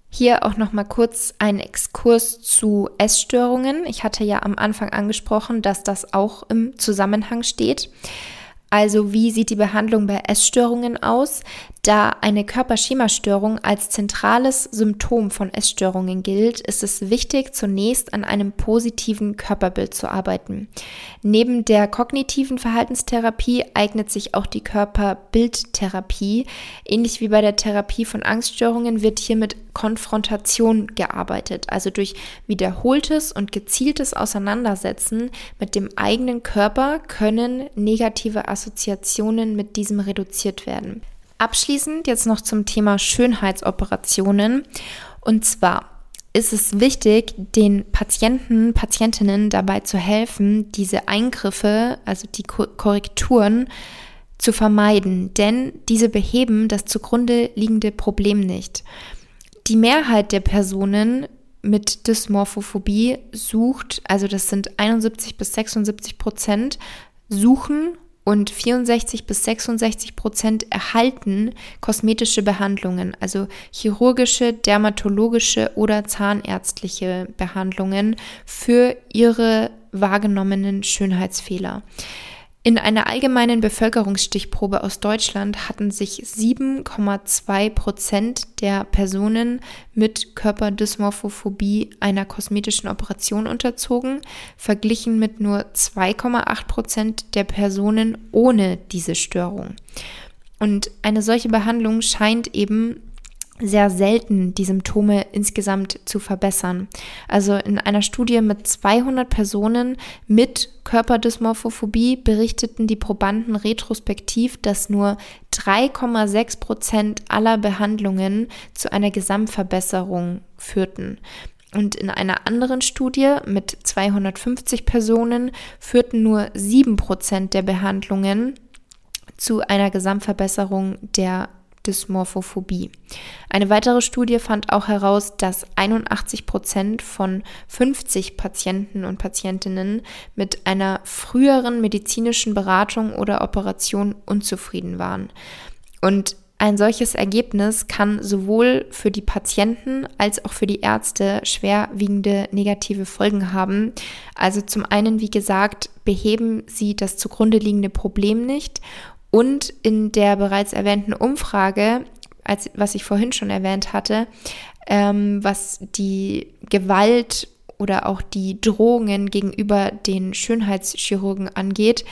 Hier 0.09 0.43
auch 0.43 0.57
noch 0.57 0.73
mal 0.73 0.85
kurz 0.85 1.35
ein 1.37 1.59
Exkurs 1.59 2.41
zu 2.41 2.89
Essstörungen. 2.97 3.85
Ich 3.85 4.03
hatte 4.03 4.23
ja 4.23 4.41
am 4.41 4.55
Anfang 4.57 4.89
angesprochen, 4.89 5.61
dass 5.61 5.83
das 5.83 6.13
auch 6.13 6.43
im 6.49 6.77
Zusammenhang 6.79 7.43
steht. 7.43 7.89
Also 8.71 9.13
wie 9.13 9.31
sieht 9.31 9.49
die 9.49 9.55
Behandlung 9.55 10.07
bei 10.07 10.21
Essstörungen 10.27 11.01
aus? 11.01 11.41
Da 11.81 12.09
eine 12.19 12.43
Körperschemastörung 12.43 13.59
als 13.59 13.89
zentrales 13.89 14.65
Symptom 14.65 15.31
von 15.31 15.53
Essstörungen 15.53 16.23
gilt, 16.23 16.59
ist 16.59 16.83
es 16.83 17.09
wichtig, 17.09 17.55
zunächst 17.55 18.13
an 18.13 18.25
einem 18.25 18.51
positiven 18.51 19.37
Körperbild 19.37 19.93
zu 19.93 20.11
arbeiten. 20.11 20.67
Neben 21.23 21.63
der 21.63 21.87
kognitiven 21.87 22.57
Verhaltenstherapie 22.57 23.63
eignet 23.75 24.11
sich 24.11 24.35
auch 24.35 24.45
die 24.45 24.59
Körperbildtherapie. 24.61 26.47
Ähnlich 26.83 27.21
wie 27.21 27.29
bei 27.29 27.39
der 27.39 27.55
Therapie 27.55 28.03
von 28.03 28.23
Angststörungen 28.23 29.01
wird 29.01 29.19
hier 29.19 29.37
mit 29.37 29.55
Konfrontation 29.73 30.87
gearbeitet, 30.95 31.67
also 31.69 31.89
durch 31.91 32.13
wiederholtes 32.45 33.31
und 33.31 33.53
gezieltes 33.53 34.13
Auseinandersetzen 34.13 35.31
mit 35.61 35.75
dem 35.75 35.87
eigenen 35.95 36.43
Körper 36.43 36.99
können 36.99 37.69
negative 37.75 38.49
Assoziationen 38.49 39.55
mit 39.55 39.77
diesem 39.77 40.01
reduziert 40.01 40.65
werden. 40.65 41.03
Abschließend 41.39 42.05
jetzt 42.05 42.27
noch 42.27 42.41
zum 42.41 42.65
Thema 42.65 42.99
Schönheitsoperationen. 42.99 44.63
Und 45.21 45.45
zwar 45.45 46.03
ist 46.33 46.53
es 46.53 46.79
wichtig, 46.79 47.33
den 47.37 47.91
Patienten, 47.91 48.73
Patientinnen 48.73 49.49
dabei 49.49 49.79
zu 49.79 49.97
helfen, 49.97 50.71
diese 50.71 51.07
Eingriffe, 51.07 51.97
also 52.05 52.27
die 52.31 52.43
Korrekturen, 52.43 53.67
zu 54.37 54.53
vermeiden, 54.53 55.33
denn 55.33 55.73
diese 55.89 56.07
beheben 56.07 56.69
das 56.69 56.85
zugrunde 56.85 57.51
liegende 57.55 57.91
Problem 57.91 58.39
nicht. 58.39 58.85
Die 59.67 59.75
Mehrheit 59.75 60.31
der 60.31 60.39
Personen 60.39 61.27
mit 61.61 62.07
Dysmorphophobie 62.07 63.17
sucht, 63.33 64.01
also 64.05 64.27
das 64.27 64.47
sind 64.47 64.79
71 64.79 65.37
bis 65.37 65.53
76 65.53 66.17
Prozent, 66.17 66.79
suchen 67.27 67.97
und 68.23 68.49
64 68.49 69.25
bis 69.25 69.43
66 69.43 70.15
Prozent 70.15 70.71
erhalten 70.71 71.53
kosmetische 71.81 72.43
Behandlungen, 72.43 73.17
also 73.19 73.47
chirurgische, 73.71 74.53
dermatologische 74.53 75.71
oder 75.75 76.03
zahnärztliche 76.03 77.27
Behandlungen 77.37 78.15
für 78.45 78.95
ihre 79.11 79.71
wahrgenommenen 79.91 80.83
Schönheitsfehler. 80.83 81.81
In 82.61 82.77
einer 82.77 83.07
allgemeinen 83.07 83.61
Bevölkerungsstichprobe 83.61 84.83
aus 84.83 84.99
Deutschland 84.99 85.69
hatten 85.69 85.91
sich 85.91 86.23
7,2 86.25 87.69
Prozent 87.69 88.61
der 88.61 88.83
Personen 88.83 89.61
mit 89.93 90.35
Körperdysmorphophobie 90.35 91.91
einer 92.01 92.25
kosmetischen 92.25 92.89
Operation 92.89 93.47
unterzogen, 93.47 94.19
verglichen 94.57 95.19
mit 95.19 95.39
nur 95.39 95.67
2,8 95.73 96.67
Prozent 96.67 97.35
der 97.35 97.45
Personen 97.45 98.17
ohne 98.33 98.77
diese 98.91 99.15
Störung. 99.15 99.75
Und 100.59 100.91
eine 101.01 101.21
solche 101.21 101.47
Behandlung 101.47 102.01
scheint 102.01 102.53
eben 102.53 103.01
sehr 103.61 103.89
selten 103.89 104.53
die 104.53 104.65
Symptome 104.65 105.25
insgesamt 105.31 105.99
zu 106.05 106.19
verbessern. 106.19 106.87
Also 107.27 107.55
in 107.55 107.77
einer 107.77 108.01
Studie 108.01 108.41
mit 108.41 108.65
200 108.65 109.29
Personen 109.29 109.97
mit 110.27 110.69
Körperdysmorphophobie 110.85 112.15
berichteten 112.15 112.87
die 112.87 112.95
Probanden 112.95 113.55
retrospektiv, 113.55 114.57
dass 114.57 114.89
nur 114.89 115.17
3,6 115.53 116.59
Prozent 116.59 117.21
aller 117.27 117.57
Behandlungen 117.57 118.47
zu 118.73 118.91
einer 118.91 119.11
Gesamtverbesserung 119.11 120.41
führten. 120.57 121.19
Und 121.75 121.95
in 121.95 122.09
einer 122.09 122.47
anderen 122.47 122.81
Studie 122.81 123.35
mit 123.45 123.77
250 123.83 124.85
Personen 124.85 125.51
führten 125.79 126.23
nur 126.23 126.49
7 126.55 126.95
Prozent 126.95 127.53
der 127.53 127.61
Behandlungen 127.61 128.55
zu 129.37 129.61
einer 129.61 129.91
Gesamtverbesserung 129.91 130.97
der 131.15 131.49
Dysmorphophobie. 131.89 132.91
Eine 133.49 133.69
weitere 133.71 134.01
Studie 134.01 134.37
fand 134.37 134.71
auch 134.71 134.87
heraus, 134.87 135.37
dass 135.37 135.65
81 135.75 136.45
Prozent 136.45 137.01
von 137.01 137.43
50 137.67 138.37
Patienten 138.37 139.05
und 139.05 139.17
Patientinnen 139.17 140.03
mit 140.35 140.67
einer 140.67 141.01
früheren 141.03 141.81
medizinischen 141.81 142.53
Beratung 142.53 143.13
oder 143.13 143.41
Operation 143.41 144.13
unzufrieden 144.27 144.99
waren. 144.99 145.29
Und 145.99 146.35
ein 146.61 146.77
solches 146.77 147.15
Ergebnis 147.15 147.87
kann 147.87 148.21
sowohl 148.21 148.85
für 148.91 149.11
die 149.11 149.21
Patienten 149.21 150.07
als 150.17 150.43
auch 150.43 150.51
für 150.51 150.67
die 150.67 150.81
Ärzte 150.81 151.39
schwerwiegende 151.43 152.49
negative 152.51 153.05
Folgen 153.05 153.53
haben. 153.53 153.93
Also 154.35 154.61
zum 154.61 154.85
einen, 154.85 155.21
wie 155.21 155.31
gesagt, 155.31 155.89
beheben 156.03 156.63
sie 156.67 156.97
das 156.97 157.15
zugrunde 157.15 157.59
liegende 157.59 157.89
Problem 157.89 158.45
nicht 158.45 158.81
und 159.31 159.73
in 159.83 160.11
der 160.11 160.35
bereits 160.35 160.73
erwähnten 160.73 161.13
Umfrage, 161.13 162.05
als, 162.43 162.69
was 162.73 162.95
ich 162.95 163.03
vorhin 163.03 163.31
schon 163.31 163.49
erwähnt 163.49 163.93
hatte, 163.93 164.27
ähm, 164.87 165.43
was 165.43 165.79
die 165.95 166.47
Gewalt 166.69 167.47
oder 167.77 168.07
auch 168.07 168.21
die 168.21 168.59
Drohungen 168.59 169.29
gegenüber 169.29 169.91
den 169.91 170.33
Schönheitschirurgen 170.33 171.47
angeht, 171.55 172.05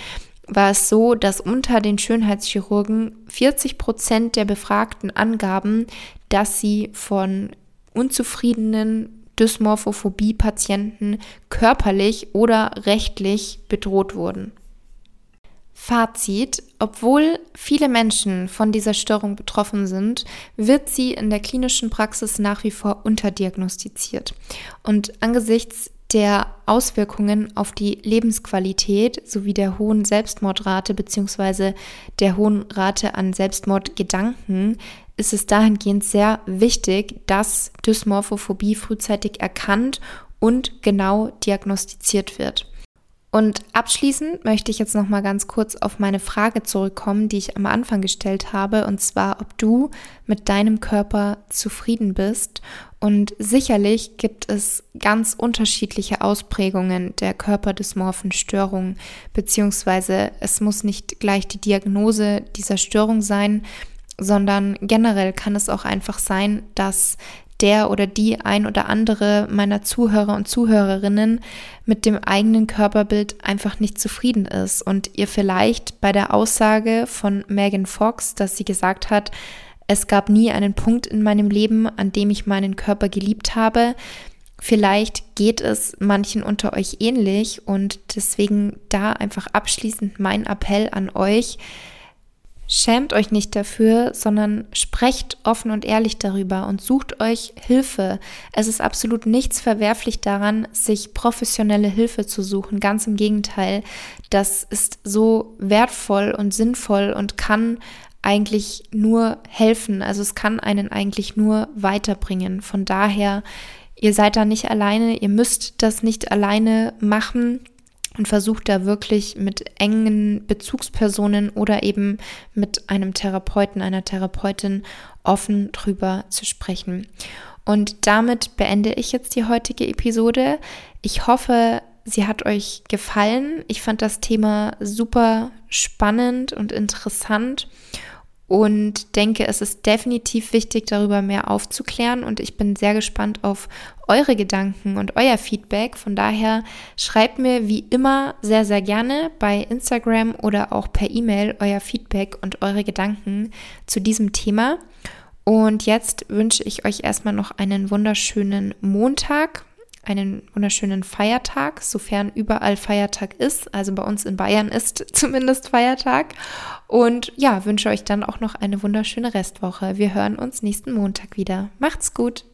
war 0.48 0.72
es 0.72 0.88
so, 0.88 1.14
dass 1.14 1.42
unter 1.42 1.82
den 1.82 1.98
Schönheitschirurgen 1.98 3.18
40 3.28 3.78
Prozent 3.78 4.36
der 4.36 4.46
Befragten 4.46 5.14
angaben, 5.16 5.88
dass 6.30 6.62
sie 6.62 6.90
von 6.94 7.50
unzufriedenen 7.94 9.26
Dysmorphophobie-Patienten 9.40 11.20
körperlich 11.50 12.34
oder 12.34 12.72
rechtlich 12.86 13.60
bedroht 13.68 14.16
wurden. 14.16 14.52
Fazit, 15.80 16.64
obwohl 16.80 17.40
viele 17.54 17.88
Menschen 17.88 18.50
von 18.50 18.72
dieser 18.72 18.96
Störung 18.96 19.36
betroffen 19.36 19.86
sind, 19.86 20.26
wird 20.58 20.90
sie 20.90 21.14
in 21.14 21.30
der 21.30 21.40
klinischen 21.40 21.92
Praxis 21.92 22.40
nach 22.40 22.64
wie 22.64 22.72
vor 22.72 23.06
unterdiagnostiziert. 23.06 24.34
Und 24.84 25.14
angesichts 25.22 25.92
der 26.12 26.48
Auswirkungen 26.66 27.56
auf 27.56 27.72
die 27.72 28.00
Lebensqualität 28.02 29.30
sowie 29.30 29.54
der 29.54 29.78
hohen 29.78 30.04
Selbstmordrate 30.04 30.94
bzw. 30.96 31.74
der 32.20 32.36
hohen 32.36 32.64
Rate 32.64 33.14
an 33.14 33.32
Selbstmordgedanken 33.32 34.80
ist 35.16 35.32
es 35.32 35.46
dahingehend 35.46 36.04
sehr 36.04 36.42
wichtig, 36.48 37.22
dass 37.28 37.72
Dysmorphophobie 37.86 38.76
frühzeitig 38.76 39.40
erkannt 39.40 40.02
und 40.40 40.82
genau 40.82 41.30
diagnostiziert 41.46 42.40
wird. 42.40 42.68
Und 43.30 43.60
abschließend 43.74 44.46
möchte 44.46 44.72
ich 44.72 44.80
jetzt 44.80 44.96
noch 44.96 45.10
mal 45.10 45.22
ganz 45.22 45.48
kurz 45.48 45.76
auf 45.76 46.00
meine 46.00 46.20
Frage 46.20 46.64
zurückkommen, 46.64 47.28
die 47.28 47.38
ich 47.38 47.58
am 47.58 47.66
Anfang 47.66 48.02
gestellt 48.02 48.54
habe, 48.54 48.88
und 48.88 49.02
zwar, 49.02 49.42
ob 49.42 49.58
du 49.58 49.92
mit 50.26 50.48
deinem 50.48 50.80
Körper 50.80 51.38
zufrieden 51.50 52.14
bist. 52.14 52.62
Und 53.00 53.36
sicherlich 53.38 54.16
gibt 54.18 54.50
es 54.50 54.86
ganz 54.98 55.36
unterschiedliche 55.38 56.22
Ausprägungen 56.22 57.16
der 57.18 57.34
körperdysmorphen 57.34 58.32
Störung, 58.32 58.96
beziehungsweise 59.34 60.32
es 60.40 60.62
muss 60.62 60.86
nicht 60.86 61.20
gleich 61.20 61.48
die 61.48 61.62
Diagnose 61.62 62.44
dieser 62.56 62.78
Störung 62.78 63.22
sein, 63.22 63.66
sondern 64.20 64.78
generell 64.82 65.34
kann 65.34 65.56
es 65.56 65.70
auch 65.70 65.86
einfach 65.86 66.18
sein, 66.18 66.64
dass 66.76 67.18
der 67.62 67.90
oder 67.90 68.08
die 68.08 68.42
ein 68.42 68.66
oder 68.66 68.88
andere 68.88 69.48
meiner 69.50 69.82
Zuhörer 69.82 70.36
und 70.36 70.48
Zuhörerinnen 70.48 71.42
mit 71.86 72.06
dem 72.06 72.18
eigenen 72.18 72.68
Körperbild 72.68 73.44
einfach 73.44 73.80
nicht 73.80 74.00
zufrieden 74.00 74.46
ist 74.46 74.82
und 74.82 75.12
ihr 75.16 75.28
vielleicht 75.28 76.00
bei 76.02 76.12
der 76.12 76.34
Aussage 76.34 77.06
von 77.08 77.44
Megan 77.48 77.86
Fox, 77.86 78.36
dass 78.36 78.58
sie 78.58 78.66
gesagt 78.66 79.10
hat, 79.10 79.32
es 79.88 80.08
gab 80.08 80.30
nie 80.30 80.52
einen 80.52 80.74
Punkt 80.74 81.08
in 81.08 81.24
meinem 81.24 81.50
Leben, 81.50 81.88
an 81.88 82.12
dem 82.12 82.30
ich 82.30 82.46
meinen 82.46 82.76
Körper 82.76 83.10
geliebt 83.10 83.56
habe, 83.56 83.96
Vielleicht 84.60 85.36
geht 85.36 85.62
es 85.62 85.96
manchen 86.00 86.42
unter 86.42 86.74
euch 86.74 86.98
ähnlich 87.00 87.68
und 87.68 88.00
deswegen 88.16 88.80
da 88.90 89.14
einfach 89.14 89.48
abschließend 89.48 90.20
mein 90.20 90.48
Appell 90.48 90.90
an 90.92 91.12
euch. 91.14 91.60
Schämt 92.70 93.14
euch 93.14 93.32
nicht 93.32 93.56
dafür, 93.56 94.14
sondern 94.14 94.66
sprecht 94.74 95.38
offen 95.44 95.72
und 95.72 95.86
ehrlich 95.86 96.20
darüber 96.20 96.68
und 96.68 96.82
sucht 96.82 97.22
euch 97.22 97.54
Hilfe. 97.56 98.20
Es 98.52 98.68
ist 98.68 98.82
absolut 98.82 99.26
nichts 99.26 99.62
verwerflich 99.62 100.20
daran, 100.20 100.68
sich 100.74 101.14
professionelle 101.14 101.88
Hilfe 101.88 102.26
zu 102.26 102.42
suchen. 102.42 102.82
Ganz 102.82 103.08
im 103.08 103.16
Gegenteil, 103.16 103.84
das 104.30 104.66
ist 104.70 105.00
so 105.06 105.56
wertvoll 105.60 106.36
und 106.38 106.54
sinnvoll 106.54 107.14
und 107.16 107.38
kann 107.38 107.80
eigentlich 108.22 108.84
nur 108.92 109.38
helfen. 109.48 110.02
Also 110.02 110.22
es 110.22 110.36
kann 110.36 110.60
einen 110.60 110.92
eigentlich 110.92 111.38
nur 111.38 111.70
weiterbringen. 111.76 112.62
Von 112.62 112.84
daher 112.84 113.44
Ihr 114.00 114.14
seid 114.14 114.36
da 114.36 114.46
nicht 114.46 114.70
alleine, 114.70 115.18
ihr 115.18 115.30
müsst 115.30 115.82
das 115.82 116.04
nicht 116.04 116.32
alleine 116.32 116.94
machen 117.00 117.62
und 118.18 118.28
versucht 118.28 118.70
da 118.70 118.86
wirklich 118.86 119.38
mit 119.38 119.66
engen 119.80 120.46
Bezugspersonen 120.48 121.50
oder 121.52 121.84
eben 121.84 122.18
mit 122.54 122.90
einem 122.90 123.14
Therapeuten, 123.14 123.82
einer 123.82 124.04
Therapeutin 124.04 124.84
offen 125.24 125.72
drüber 125.72 126.26
zu 126.30 126.46
sprechen. 126.46 127.08
Und 127.66 128.08
damit 128.08 128.56
beende 128.58 128.94
ich 128.94 129.12
jetzt 129.12 129.36
die 129.36 129.46
heutige 129.46 129.88
Episode. 129.88 130.58
Ich 131.02 131.28
hoffe, 131.28 131.82
sie 132.06 132.26
hat 132.26 132.46
euch 132.46 132.84
gefallen. 132.88 133.66
Ich 133.68 133.82
fand 133.82 134.02
das 134.02 134.22
Thema 134.22 134.78
super 134.80 135.52
spannend 135.68 136.54
und 136.54 136.72
interessant 136.72 137.68
und 138.48 139.16
denke, 139.18 139.46
es 139.48 139.62
ist 139.62 139.86
definitiv 139.86 140.54
wichtig, 140.54 140.86
darüber 140.86 141.22
mehr 141.22 141.52
aufzuklären 141.52 142.24
und 142.24 142.40
ich 142.40 142.56
bin 142.56 142.76
sehr 142.78 142.94
gespannt 142.94 143.40
auf 143.44 143.68
eure 144.08 144.38
Gedanken 144.38 144.98
und 144.98 145.18
euer 145.18 145.38
Feedback. 145.38 145.98
Von 145.98 146.16
daher 146.16 146.64
schreibt 146.96 147.40
mir 147.40 147.68
wie 147.68 147.86
immer 147.90 148.36
sehr, 148.42 148.64
sehr 148.64 148.82
gerne 148.82 149.32
bei 149.40 149.68
Instagram 149.70 150.34
oder 150.42 150.72
auch 150.72 150.92
per 150.94 151.12
E-Mail 151.12 151.56
euer 151.60 151.82
Feedback 151.82 152.38
und 152.42 152.62
eure 152.62 152.86
Gedanken 152.86 153.52
zu 153.86 154.00
diesem 154.00 154.32
Thema. 154.32 154.78
Und 155.44 155.86
jetzt 155.86 156.26
wünsche 156.30 156.64
ich 156.64 156.86
euch 156.86 157.02
erstmal 157.04 157.34
noch 157.34 157.52
einen 157.52 157.92
wunderschönen 157.92 158.76
Montag 158.82 159.66
einen 160.10 160.44
wunderschönen 160.54 161.04
Feiertag, 161.04 161.82
sofern 161.82 162.32
überall 162.34 162.78
Feiertag 162.78 163.36
ist. 163.36 163.74
Also 163.74 163.94
bei 163.94 164.04
uns 164.04 164.26
in 164.26 164.38
Bayern 164.38 164.70
ist 164.70 165.06
zumindest 165.14 165.70
Feiertag. 165.70 166.34
Und 166.88 167.34
ja, 167.36 167.66
wünsche 167.66 167.90
euch 167.90 168.04
dann 168.04 168.24
auch 168.24 168.40
noch 168.40 168.56
eine 168.56 168.82
wunderschöne 168.82 169.34
Restwoche. 169.34 169.98
Wir 169.98 170.14
hören 170.14 170.38
uns 170.38 170.62
nächsten 170.62 170.94
Montag 170.94 171.38
wieder. 171.38 171.70
Macht's 171.80 172.14
gut! 172.14 172.46